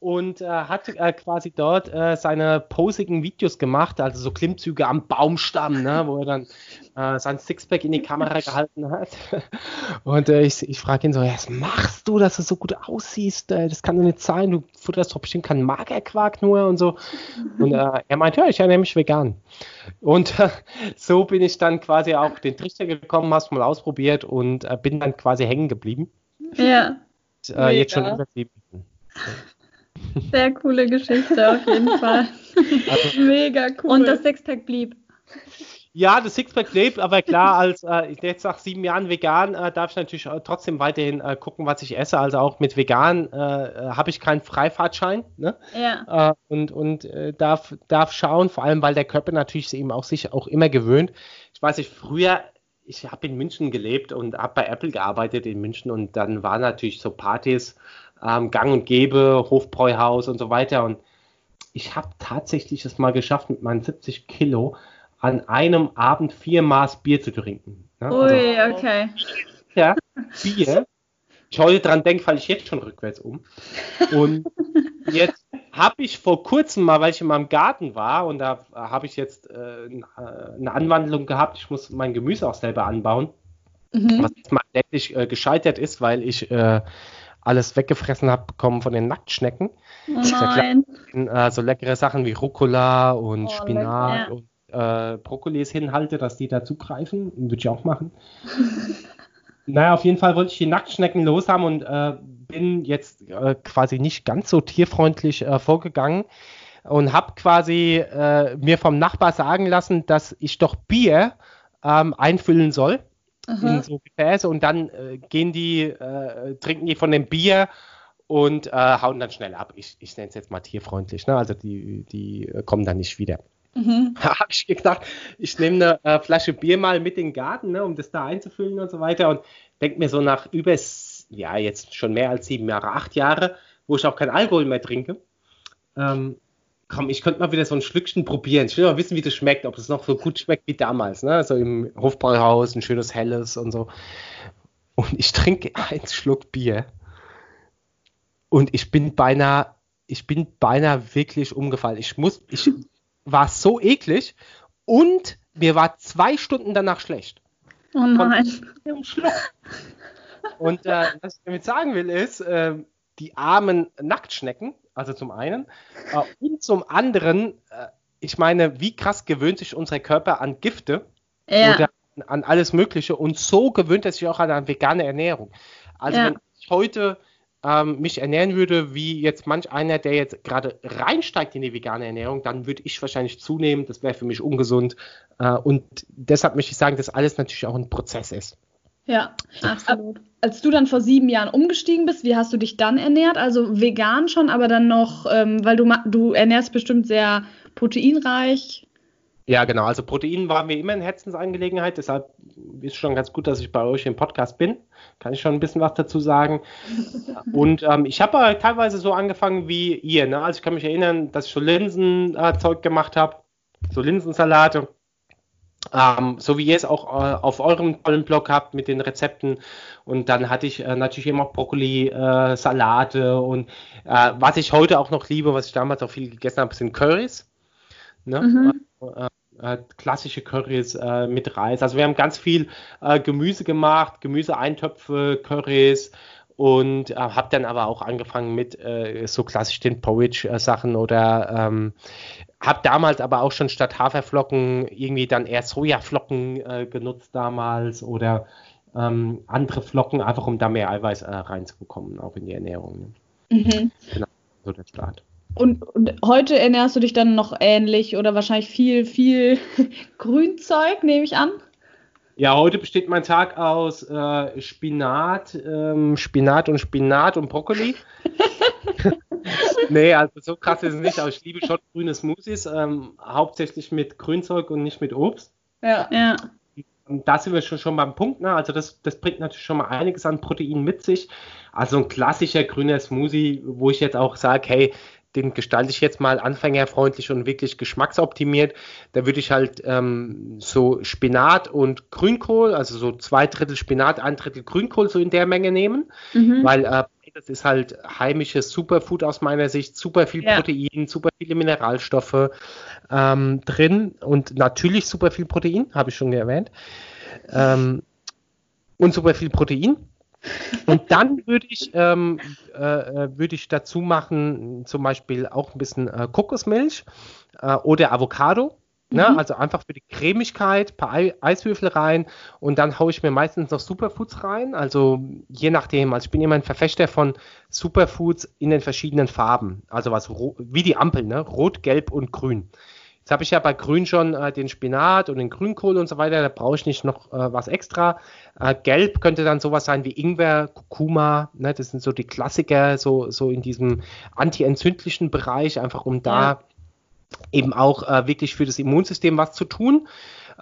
und 0.00 0.40
äh, 0.40 0.46
hat 0.46 0.88
äh, 0.88 1.12
quasi 1.12 1.50
dort 1.50 1.92
äh, 1.92 2.16
seine 2.16 2.60
posigen 2.60 3.22
Videos 3.22 3.58
gemacht, 3.58 4.00
also 4.00 4.20
so 4.20 4.30
Klimmzüge 4.30 4.86
am 4.86 5.06
Baumstamm, 5.06 5.82
ne, 5.82 6.04
wo 6.06 6.18
er 6.18 6.24
dann 6.24 6.46
äh, 6.96 7.18
sein 7.18 7.38
Sixpack 7.38 7.84
in 7.84 7.92
die 7.92 8.02
Kamera 8.02 8.40
gehalten 8.40 8.90
hat. 8.90 9.08
Und 10.04 10.28
äh, 10.28 10.42
ich, 10.42 10.68
ich 10.68 10.78
frage 10.80 11.06
ihn 11.06 11.12
so, 11.12 11.20
was 11.20 11.48
machst 11.48 12.08
du, 12.08 12.18
dass 12.18 12.36
du 12.36 12.42
so 12.42 12.56
gut 12.56 12.74
aussiehst? 12.88 13.52
Äh, 13.52 13.68
das 13.68 13.82
kann 13.82 13.96
doch 13.96 14.02
nicht 14.02 14.20
sein, 14.20 14.50
du 14.50 14.64
futterst 14.78 15.14
doch 15.14 15.20
bestimmt 15.20 15.44
keinen 15.44 15.62
Magerquark 15.62 16.42
nur 16.42 16.66
und 16.66 16.76
so. 16.78 16.96
Und 17.58 17.72
er 17.72 18.16
meint, 18.16 18.36
ja, 18.36 18.46
ich 18.46 18.60
ernähre 18.60 18.80
mich 18.80 18.96
vegan. 18.96 19.36
Und 20.00 20.34
so 20.96 21.24
bin 21.24 21.42
ich 21.42 21.58
dann 21.58 21.80
quasi 21.80 22.14
auch 22.14 22.38
den 22.38 22.56
Trichter 22.56 22.86
gekommen, 22.86 23.32
hast 23.32 23.52
mal 23.52 23.62
ausprobiert 23.62 24.24
und 24.24 24.66
bin 24.82 25.00
dann 25.00 25.16
quasi 25.16 25.46
hängen 25.46 25.68
geblieben. 25.68 26.10
Ja. 26.54 26.96
Und, 27.48 27.70
jetzt 27.70 27.92
schon 27.92 28.06
über 28.06 28.24
sieben. 28.34 28.50
Sehr 30.32 30.52
coole 30.52 30.86
Geschichte 30.86 31.52
auf 31.52 31.66
jeden 31.66 31.98
Fall. 31.98 32.28
Also, 32.90 33.20
Mega 33.20 33.68
cool. 33.82 33.90
Und 33.90 34.06
das 34.06 34.22
Sixpack 34.22 34.64
blieb. 34.66 34.96
Ja, 35.98 36.20
das 36.20 36.34
Sixpack 36.34 36.72
blieb, 36.72 36.98
aber 36.98 37.22
klar, 37.22 37.56
als 37.56 37.82
äh, 37.82 38.14
jetzt 38.20 38.44
nach 38.44 38.58
sieben 38.58 38.84
Jahren 38.84 39.08
vegan 39.08 39.54
äh, 39.54 39.72
darf 39.72 39.92
ich 39.92 39.96
natürlich 39.96 40.28
trotzdem 40.44 40.78
weiterhin 40.78 41.22
äh, 41.22 41.36
gucken, 41.36 41.64
was 41.64 41.80
ich 41.80 41.96
esse. 41.96 42.18
Also 42.18 42.36
auch 42.36 42.60
mit 42.60 42.76
vegan 42.76 43.32
äh, 43.32 43.36
habe 43.36 44.10
ich 44.10 44.20
keinen 44.20 44.42
Freifahrtschein. 44.42 45.24
Ne? 45.38 45.56
Ja. 45.74 46.30
Äh, 46.30 46.34
und 46.48 46.70
und 46.70 47.06
äh, 47.06 47.32
darf, 47.32 47.74
darf 47.88 48.12
schauen, 48.12 48.50
vor 48.50 48.64
allem 48.64 48.82
weil 48.82 48.92
der 48.92 49.06
Körper 49.06 49.32
natürlich 49.32 49.72
eben 49.72 49.90
auch 49.90 50.04
sich 50.04 50.34
auch 50.34 50.46
immer 50.46 50.68
gewöhnt. 50.68 51.12
Ich 51.54 51.62
weiß 51.62 51.78
nicht, 51.78 51.90
früher 51.90 52.42
ich 52.86 53.10
habe 53.10 53.26
in 53.26 53.36
München 53.36 53.70
gelebt 53.70 54.12
und 54.12 54.36
habe 54.36 54.54
bei 54.54 54.66
Apple 54.66 54.90
gearbeitet 54.90 55.46
in 55.46 55.60
München 55.60 55.90
und 55.90 56.16
dann 56.16 56.42
waren 56.42 56.60
natürlich 56.60 57.00
so 57.00 57.10
Partys 57.10 57.74
ähm, 58.22 58.50
gang 58.50 58.72
und 58.72 58.86
gäbe, 58.86 59.46
Hofbräuhaus 59.50 60.28
und 60.28 60.38
so 60.38 60.50
weiter. 60.50 60.84
Und 60.84 60.98
ich 61.72 61.94
habe 61.94 62.10
tatsächlich 62.18 62.84
es 62.84 62.98
mal 62.98 63.12
geschafft, 63.12 63.50
mit 63.50 63.62
meinen 63.62 63.82
70 63.82 64.26
Kilo 64.26 64.76
an 65.18 65.48
einem 65.48 65.90
Abend 65.94 66.32
vier 66.32 66.62
Maß 66.62 67.02
Bier 67.02 67.20
zu 67.20 67.32
trinken. 67.32 67.88
Ne? 68.00 68.12
Ui, 68.12 68.58
also, 68.58 68.76
okay. 68.76 69.08
Ja, 69.74 69.94
Bier. 70.42 70.86
Ich 71.50 71.58
heute 71.58 71.80
dran 71.80 72.02
denke, 72.02 72.24
falle 72.24 72.38
ich 72.38 72.48
jetzt 72.48 72.66
schon 72.66 72.80
rückwärts 72.80 73.20
um. 73.20 73.44
Und 74.12 74.46
jetzt 75.10 75.46
habe 75.72 76.02
ich 76.02 76.18
vor 76.18 76.42
kurzem 76.42 76.82
mal, 76.82 77.00
weil 77.00 77.10
ich 77.10 77.20
in 77.20 77.26
meinem 77.28 77.48
Garten 77.48 77.94
war 77.94 78.26
und 78.26 78.38
da 78.38 78.66
habe 78.74 79.06
ich 79.06 79.16
jetzt 79.16 79.48
äh, 79.50 79.88
eine 80.16 80.72
Anwandlung 80.72 81.26
gehabt, 81.26 81.58
ich 81.58 81.70
muss 81.70 81.90
mein 81.90 82.14
Gemüse 82.14 82.48
auch 82.48 82.54
selber 82.54 82.86
anbauen. 82.86 83.28
Mhm. 83.92 84.22
Was 84.22 84.32
jetzt 84.36 84.52
mal 84.52 84.60
letztlich 84.74 85.16
äh, 85.16 85.26
gescheitert 85.26 85.78
ist, 85.78 86.00
weil 86.00 86.22
ich 86.22 86.50
äh, 86.50 86.80
alles 87.46 87.76
weggefressen 87.76 88.28
habe 88.28 88.46
bekommen 88.46 88.82
von 88.82 88.92
den 88.92 89.06
Nacktschnecken. 89.06 89.70
Oh 90.08 90.20
nein. 90.30 90.84
Äh, 91.12 91.50
so 91.50 91.62
leckere 91.62 91.94
Sachen 91.94 92.24
wie 92.26 92.32
Rucola 92.32 93.12
und 93.12 93.46
oh, 93.46 93.50
Spinat 93.50 94.30
und 94.30 94.48
äh, 94.72 95.16
Brokkolis 95.18 95.70
hinhalte, 95.70 96.18
dass 96.18 96.36
die 96.36 96.48
da 96.48 96.64
zugreifen. 96.64 97.32
Würde 97.36 97.56
ich 97.56 97.68
auch 97.68 97.84
machen. 97.84 98.10
naja, 99.66 99.94
auf 99.94 100.04
jeden 100.04 100.18
Fall 100.18 100.34
wollte 100.34 100.52
ich 100.52 100.58
die 100.58 100.66
Nacktschnecken 100.66 101.24
los 101.24 101.48
haben 101.48 101.64
und 101.64 101.82
äh, 101.82 102.16
bin 102.20 102.84
jetzt 102.84 103.28
äh, 103.28 103.54
quasi 103.62 104.00
nicht 104.00 104.24
ganz 104.24 104.50
so 104.50 104.60
tierfreundlich 104.60 105.42
äh, 105.42 105.58
vorgegangen 105.60 106.24
und 106.82 107.12
habe 107.12 107.34
quasi 107.36 107.96
äh, 107.98 108.56
mir 108.56 108.76
vom 108.76 108.98
Nachbar 108.98 109.32
sagen 109.32 109.66
lassen, 109.66 110.04
dass 110.06 110.36
ich 110.40 110.58
doch 110.58 110.74
Bier 110.74 111.34
ähm, 111.84 112.12
einfüllen 112.18 112.72
soll 112.72 113.00
Aha. 113.46 113.76
in 113.76 113.82
so 113.82 114.00
Gefäße 114.04 114.48
und 114.48 114.62
dann 114.62 114.88
äh, 114.90 115.18
gehen 115.18 115.52
die, 115.52 115.82
äh, 115.82 116.56
trinken 116.56 116.86
die 116.86 116.94
von 116.94 117.10
dem 117.10 117.26
Bier 117.26 117.68
und 118.26 118.66
äh, 118.68 118.72
hauen 118.72 119.20
dann 119.20 119.30
schnell 119.30 119.54
ab. 119.54 119.72
Ich, 119.76 119.96
ich 120.00 120.16
nenne 120.16 120.28
es 120.28 120.34
jetzt 120.34 120.50
mal 120.50 120.60
tierfreundlich, 120.60 121.26
ne? 121.26 121.36
also 121.36 121.54
die, 121.54 122.04
die 122.10 122.50
kommen 122.64 122.84
dann 122.84 122.96
nicht 122.96 123.18
wieder. 123.18 123.40
Mhm. 123.76 124.14
Habe 124.18 124.48
ich 124.50 124.66
gedacht, 124.66 125.02
ich 125.38 125.58
nehme 125.58 126.00
eine 126.02 126.16
äh, 126.16 126.20
Flasche 126.20 126.52
Bier 126.52 126.78
mal 126.78 126.98
mit 126.98 127.18
in 127.18 127.28
den 127.28 127.32
Garten, 127.32 127.72
ne, 127.72 127.84
um 127.84 127.94
das 127.94 128.10
da 128.10 128.24
einzufüllen 128.24 128.80
und 128.80 128.90
so 128.90 129.00
weiter 129.00 129.28
und 129.28 129.40
denke 129.80 129.98
mir 129.98 130.08
so 130.08 130.20
nach 130.20 130.52
über, 130.52 130.74
ja, 131.28 131.56
jetzt 131.56 131.94
schon 131.94 132.12
mehr 132.12 132.30
als 132.30 132.46
sieben 132.46 132.68
Jahre, 132.68 132.88
acht 132.88 133.14
Jahre, 133.14 133.56
wo 133.86 133.96
ich 133.96 134.06
auch 134.06 134.16
kein 134.16 134.30
Alkohol 134.30 134.64
mehr 134.64 134.80
trinke, 134.80 135.18
ähm, 135.96 136.36
komm, 136.88 137.08
ich 137.08 137.22
könnte 137.22 137.40
mal 137.40 137.52
wieder 137.52 137.64
so 137.64 137.74
ein 137.74 137.82
Schlückchen 137.82 138.24
probieren. 138.24 138.66
Ich 138.66 138.76
will 138.76 138.84
mal 138.84 138.96
wissen, 138.96 139.16
wie 139.16 139.22
das 139.22 139.34
schmeckt, 139.34 139.66
ob 139.66 139.76
es 139.78 139.88
noch 139.88 140.04
so 140.04 140.16
gut 140.16 140.38
schmeckt 140.38 140.66
wie 140.66 140.74
damals, 140.74 141.22
ne? 141.22 141.42
So 141.44 141.56
im 141.56 141.92
Hofbräuhaus, 141.96 142.74
ein 142.74 142.82
schönes 142.82 143.14
helles 143.14 143.56
und 143.56 143.72
so. 143.72 143.88
Und 144.94 145.12
ich 145.18 145.32
trinke 145.32 145.72
einen 145.74 146.06
Schluck 146.06 146.52
Bier. 146.52 146.86
Und 148.48 148.72
ich 148.74 148.90
bin 148.90 149.14
beinahe, 149.14 149.74
ich 150.06 150.26
bin 150.26 150.46
beinahe 150.58 151.14
wirklich 151.14 151.54
umgefallen. 151.54 151.98
Ich 151.98 152.16
muss, 152.16 152.42
ich 152.48 152.70
war 153.24 153.48
so 153.48 153.80
eklig 153.80 154.36
und 154.84 155.38
mir 155.54 155.74
war 155.74 155.98
zwei 155.98 156.36
Stunden 156.36 156.72
danach 156.72 157.00
schlecht. 157.00 157.42
Oh 157.94 158.00
nein. 158.00 158.46
Und 160.58 160.86
äh, 160.86 161.06
was 161.20 161.36
ich 161.36 161.42
damit 161.44 161.64
sagen 161.64 161.94
will, 161.94 162.08
ist, 162.08 162.40
äh, 162.40 162.76
die 163.18 163.36
armen 163.36 163.88
Nacktschnecken, 164.00 164.74
also 164.96 165.12
zum 165.12 165.30
einen, 165.30 165.66
äh, 166.12 166.22
und 166.40 166.62
zum 166.62 166.82
anderen, 166.88 167.52
äh, 167.70 167.86
ich 168.18 168.38
meine, 168.38 168.80
wie 168.80 168.96
krass 168.96 169.24
gewöhnt 169.24 169.58
sich 169.58 169.76
unser 169.76 170.00
Körper 170.00 170.40
an 170.40 170.60
Gifte 170.60 171.06
ja. 171.48 171.74
oder 171.74 171.90
an 172.26 172.44
alles 172.44 172.72
Mögliche 172.72 173.14
und 173.14 173.38
so 173.38 173.70
gewöhnt 173.70 174.06
er 174.06 174.12
sich 174.12 174.26
auch 174.26 174.40
an 174.40 174.50
eine 174.50 174.66
vegane 174.66 175.04
Ernährung. 175.04 175.50
Also 175.98 176.18
ja. 176.18 176.26
wenn 176.26 176.38
ich 176.58 176.70
heute 176.70 177.18
ähm, 177.62 178.00
mich 178.00 178.20
ernähren 178.20 178.54
würde, 178.54 178.94
wie 178.94 179.20
jetzt 179.20 179.46
manch 179.46 179.70
einer, 179.70 179.98
der 179.98 180.14
jetzt 180.14 180.44
gerade 180.44 180.78
reinsteigt 180.82 181.54
in 181.54 181.62
die 181.62 181.72
vegane 181.72 182.06
Ernährung, 182.06 182.42
dann 182.42 182.66
würde 182.66 182.82
ich 182.84 183.00
wahrscheinlich 183.02 183.40
zunehmen. 183.40 183.86
Das 183.86 184.02
wäre 184.02 184.14
für 184.14 184.24
mich 184.24 184.40
ungesund. 184.40 184.96
Äh, 185.38 185.50
und 185.52 185.84
deshalb 186.08 186.56
möchte 186.56 186.72
ich 186.72 186.78
sagen, 186.78 186.96
dass 186.96 187.08
alles 187.08 187.36
natürlich 187.38 187.66
auch 187.66 187.74
ein 187.74 187.90
Prozess 187.90 188.32
ist. 188.32 188.56
Ja, 189.04 189.36
absolut. 189.62 190.20
Als 190.46 190.62
du 190.62 190.70
dann 190.70 190.86
vor 190.86 191.00
sieben 191.00 191.28
Jahren 191.28 191.48
umgestiegen 191.48 192.06
bist, 192.06 192.22
wie 192.22 192.36
hast 192.36 192.52
du 192.52 192.56
dich 192.56 192.76
dann 192.76 192.98
ernährt? 192.98 193.36
Also 193.36 193.80
vegan 193.80 194.28
schon, 194.28 194.48
aber 194.48 194.68
dann 194.68 194.86
noch, 194.86 195.26
ähm, 195.28 195.64
weil 195.64 195.74
du, 195.74 195.92
du 196.04 196.34
ernährst 196.34 196.72
bestimmt 196.72 197.08
sehr 197.08 197.42
proteinreich. 197.74 198.86
Ja, 199.46 199.64
genau. 199.64 199.86
Also 199.86 200.04
Protein 200.04 200.48
war 200.48 200.62
mir 200.62 200.78
immer 200.78 200.92
eine 200.92 201.02
Herzensangelegenheit. 201.02 201.98
Deshalb 201.98 202.30
ist 202.80 202.92
es 202.92 202.94
schon 202.94 203.16
ganz 203.16 203.32
gut, 203.32 203.48
dass 203.48 203.58
ich 203.58 203.72
bei 203.72 203.82
euch 203.82 204.06
im 204.06 204.14
Podcast 204.14 204.56
bin. 204.56 204.76
Kann 205.18 205.32
ich 205.32 205.40
schon 205.40 205.52
ein 205.52 205.58
bisschen 205.58 205.80
was 205.80 205.94
dazu 205.94 206.20
sagen. 206.20 206.60
Und 207.52 207.82
ähm, 207.82 208.04
ich 208.06 208.20
habe 208.20 208.38
aber 208.38 208.56
teilweise 208.60 208.98
so 208.98 209.14
angefangen 209.14 209.66
wie 209.66 209.96
ihr. 209.96 210.28
Ne? 210.28 210.40
Also 210.40 210.58
ich 210.58 210.62
kann 210.62 210.74
mich 210.74 210.84
erinnern, 210.84 211.32
dass 211.32 211.46
ich 211.46 211.52
so 211.52 211.58
Linsenzeug 211.58 212.78
äh, 212.78 212.82
gemacht 212.82 213.16
habe. 213.16 213.38
So 213.90 214.00
Linsensalate. 214.00 214.86
Ähm, 215.92 216.36
so 216.38 216.58
wie 216.58 216.64
ihr 216.64 216.76
es 216.76 216.84
auch 216.84 217.04
äh, 217.06 217.34
auf 217.34 217.60
eurem 217.60 218.02
tollen 218.02 218.24
Blog 218.24 218.48
habt 218.48 218.74
mit 218.74 218.88
den 218.88 219.00
Rezepten. 219.00 219.58
Und 220.04 220.28
dann 220.28 220.50
hatte 220.50 220.66
ich 220.66 220.80
äh, 220.80 220.96
natürlich 220.96 221.26
immer 221.26 221.46
Brokkoli, 221.46 222.08
äh, 222.08 222.56
Salate 222.56 223.40
und 223.40 223.68
äh, 224.04 224.32
was 224.38 224.56
ich 224.56 224.72
heute 224.72 224.98
auch 224.98 225.10
noch 225.10 225.28
liebe, 225.28 225.54
was 225.54 225.66
ich 225.66 225.72
damals 225.72 226.02
auch 226.02 226.10
viel 226.10 226.30
gegessen 226.30 226.60
habe, 226.60 226.74
sind 226.74 226.92
Currys. 226.92 227.48
Ne? 228.24 228.40
Mhm. 228.40 228.80
Äh, 229.16 229.28
äh, 229.62 229.78
klassische 229.96 230.42
Currys 230.42 230.98
mit 231.28 231.56
Reis. 231.56 231.82
Also 231.82 231.96
wir 231.96 232.04
haben 232.04 232.14
ganz 232.14 232.36
viel 232.36 232.68
Gemüse 233.24 233.64
gemacht, 233.64 234.20
Gemüseeintöpfe, 234.20 235.40
Currys 235.42 236.12
und 236.56 237.10
äh, 237.10 237.14
habe 237.14 237.48
dann 237.50 237.64
aber 237.64 237.86
auch 237.86 238.02
angefangen 238.02 238.54
mit 238.54 238.78
äh, 238.80 239.26
so 239.26 239.44
klassisch 239.44 239.80
den 239.80 240.00
Porridge-Sachen 240.00 240.96
oder 240.96 241.68
ähm, 241.68 241.92
habe 242.60 242.80
damals 242.82 243.20
aber 243.20 243.42
auch 243.42 243.52
schon 243.52 243.68
statt 243.68 243.98
Haferflocken 243.98 244.88
irgendwie 244.88 245.26
dann 245.26 245.46
eher 245.46 245.62
Sojaflocken 245.62 246.60
äh, 246.60 246.86
genutzt 246.86 247.30
damals 247.34 248.02
oder 248.02 248.46
ähm, 248.94 249.42
andere 249.46 249.82
Flocken, 249.82 250.22
einfach 250.22 250.46
um 250.46 250.58
da 250.58 250.68
mehr 250.68 250.90
Eiweiß 250.90 251.22
äh, 251.22 251.30
reinzubekommen, 251.30 252.18
auch 252.18 252.34
in 252.36 252.46
die 252.46 252.54
Ernährung. 252.54 253.12
Ne? 253.50 253.58
Mhm. 253.58 253.90
Genau, 254.12 254.26
so 254.64 254.72
der 254.72 254.84
Start. 254.84 255.22
Und, 255.54 255.82
und, 255.82 256.14
heute 256.24 256.58
ernährst 256.58 256.96
du 256.96 257.00
dich 257.00 257.12
dann 257.12 257.34
noch 257.34 257.54
ähnlich 257.60 258.16
oder 258.16 258.34
wahrscheinlich 258.34 258.68
viel, 258.68 259.04
viel 259.04 259.58
Grünzeug, 260.18 261.02
nehme 261.02 261.24
ich 261.24 261.36
an? 261.36 261.50
Ja, 262.38 262.54
heute 262.54 262.76
besteht 262.76 263.08
mein 263.08 263.22
Tag 263.22 263.56
aus 263.56 264.02
äh, 264.02 264.60
Spinat, 264.60 265.54
ähm, 265.54 266.18
Spinat 266.18 266.68
und 266.68 266.78
Spinat 266.78 267.38
und 267.38 267.48
Brokkoli. 267.48 267.96
nee, 269.88 270.12
also 270.12 270.38
so 270.42 270.54
krass 270.54 270.82
ist 270.82 270.92
es 270.92 271.00
nicht, 271.00 271.18
aber 271.18 271.30
ich 271.30 271.42
liebe 271.46 271.66
schon 271.66 271.78
grüne 271.94 272.14
Smoothies, 272.14 272.66
ähm, 272.66 273.12
hauptsächlich 273.18 273.90
mit 273.90 274.18
Grünzeug 274.18 274.70
und 274.70 274.82
nicht 274.82 275.00
mit 275.00 275.14
Obst. 275.14 275.54
Ja, 275.82 276.10
ja. 276.12 276.36
Und 277.08 277.26
da 277.26 277.38
sind 277.38 277.54
wir 277.54 277.62
schon, 277.62 277.78
schon 277.78 277.96
beim 277.96 278.14
Punkt, 278.14 278.42
ne? 278.42 278.52
Also 278.52 278.74
das, 278.74 279.00
das 279.00 279.18
bringt 279.18 279.40
natürlich 279.40 279.64
schon 279.64 279.78
mal 279.78 279.86
einiges 279.86 280.26
an 280.26 280.42
Protein 280.42 280.82
mit 280.82 281.02
sich. 281.02 281.30
Also 281.72 281.96
ein 281.96 282.08
klassischer 282.08 282.64
grüner 282.64 283.00
Smoothie, 283.00 283.62
wo 283.64 283.88
ich 283.90 284.00
jetzt 284.00 284.16
auch 284.16 284.36
sage, 284.36 284.68
hey, 284.68 284.94
den 285.36 285.54
gestalte 285.54 285.90
ich 285.90 286.00
jetzt 286.00 286.20
mal 286.20 286.40
anfängerfreundlich 286.40 287.30
und 287.30 287.46
wirklich 287.46 287.78
geschmacksoptimiert. 287.78 288.74
Da 289.12 289.26
würde 289.26 289.38
ich 289.38 289.50
halt 289.50 289.82
ähm, 289.84 290.56
so 290.58 291.02
Spinat 291.02 291.68
und 291.68 292.10
Grünkohl, 292.10 292.74
also 292.74 292.98
so 292.98 293.12
zwei 293.12 293.46
Drittel 293.46 293.76
Spinat, 293.76 294.18
ein 294.18 294.36
Drittel 294.36 294.64
Grünkohl 294.64 295.08
so 295.08 295.18
in 295.18 295.30
der 295.30 295.46
Menge 295.46 295.70
nehmen, 295.70 296.10
mhm. 296.32 296.64
weil 296.64 296.84
äh, 296.84 297.04
das 297.36 297.50
ist 297.50 297.66
halt 297.66 297.98
heimisches 298.18 298.70
Superfood 298.70 299.22
aus 299.22 299.42
meiner 299.42 299.68
Sicht, 299.68 299.94
super 299.96 300.26
viel 300.26 300.42
ja. 300.42 300.56
Protein, 300.56 301.06
super 301.06 301.28
viele 301.38 301.54
Mineralstoffe 301.54 302.50
ähm, 303.10 303.60
drin 303.66 304.14
und 304.20 304.56
natürlich 304.56 305.06
super 305.06 305.30
viel 305.30 305.44
Protein, 305.44 305.86
habe 305.92 306.08
ich 306.08 306.16
schon 306.16 306.32
erwähnt. 306.32 306.70
Ähm, 307.50 308.02
und 308.96 309.12
super 309.12 309.34
viel 309.34 309.50
Protein. 309.50 309.96
Und 310.86 311.10
dann 311.10 311.46
würde 311.46 311.66
ich, 311.68 311.90
ähm, 311.94 312.40
äh, 312.74 312.78
äh, 312.78 313.38
würde 313.38 313.54
ich 313.54 313.68
dazu 313.68 314.00
machen, 314.00 314.84
zum 314.86 315.02
Beispiel 315.02 315.46
auch 315.46 315.74
ein 315.74 315.78
bisschen 315.78 316.08
äh, 316.08 316.28
Kokosmilch 316.30 317.04
äh, 317.60 317.74
oder 317.76 318.12
Avocado. 318.12 318.76
Ne? 319.10 319.28
Mhm. 319.30 319.38
Also 319.38 319.54
einfach 319.54 319.82
für 319.86 319.92
die 319.92 320.02
Cremigkeit, 320.10 320.92
ein 320.92 320.96
paar 320.96 321.12
Ei 321.12 321.34
Eiswürfel 321.40 321.88
rein 321.88 322.26
und 322.58 322.76
dann 322.78 322.98
haue 322.98 323.10
ich 323.10 323.22
mir 323.22 323.30
meistens 323.30 323.70
noch 323.70 323.78
Superfoods 323.78 324.42
rein. 324.42 324.74
Also 324.74 325.20
je 325.48 325.70
nachdem. 325.70 326.12
Also 326.12 326.26
ich 326.26 326.30
bin 326.32 326.40
immer 326.40 326.56
ein 326.56 326.64
Verfechter 326.64 327.06
von 327.06 327.34
Superfoods 327.68 328.52
in 328.58 328.70
den 328.70 328.80
verschiedenen 328.80 329.28
Farben. 329.28 329.82
Also 329.88 330.10
was 330.10 330.28
wie 330.28 330.82
die 330.82 330.96
Ampel, 330.96 331.22
ne? 331.22 331.38
Rot, 331.38 331.84
Gelb 331.84 332.10
und 332.10 332.32
Grün. 332.32 332.68
Jetzt 333.26 333.32
habe 333.32 333.42
ich 333.42 333.50
ja 333.50 333.58
bei 333.58 333.72
Grün 333.72 334.06
schon 334.06 334.34
äh, 334.34 334.52
den 334.52 334.68
Spinat 334.68 335.30
und 335.30 335.38
den 335.38 335.50
Grünkohl 335.50 335.96
und 335.96 336.08
so 336.08 336.16
weiter, 336.16 336.42
da 336.42 336.48
brauche 336.48 336.76
ich 336.76 336.86
nicht 336.86 337.02
noch 337.02 337.32
äh, 337.32 337.52
was 337.52 337.66
extra. 337.66 338.20
Äh, 338.56 338.76
Gelb 338.80 339.20
könnte 339.20 339.42
dann 339.42 339.58
sowas 339.58 339.84
sein 339.84 340.04
wie 340.04 340.12
Ingwer, 340.12 340.68
Kurkuma, 340.68 341.50
ne? 341.54 341.74
das 341.74 341.90
sind 341.90 342.04
so 342.04 342.12
die 342.12 342.22
Klassiker, 342.22 342.98
so, 342.98 343.28
so 343.32 343.50
in 343.50 343.62
diesem 343.62 344.02
anti-entzündlichen 344.36 345.32
Bereich, 345.32 345.80
einfach 345.80 346.06
um 346.06 346.22
da 346.22 346.40
ja. 346.40 346.60
eben 347.50 347.72
auch 347.72 348.04
äh, 348.04 348.28
wirklich 348.28 348.54
für 348.54 348.64
das 348.64 348.78
Immunsystem 348.78 349.36
was 349.36 349.54
zu 349.54 349.64
tun. 349.64 350.06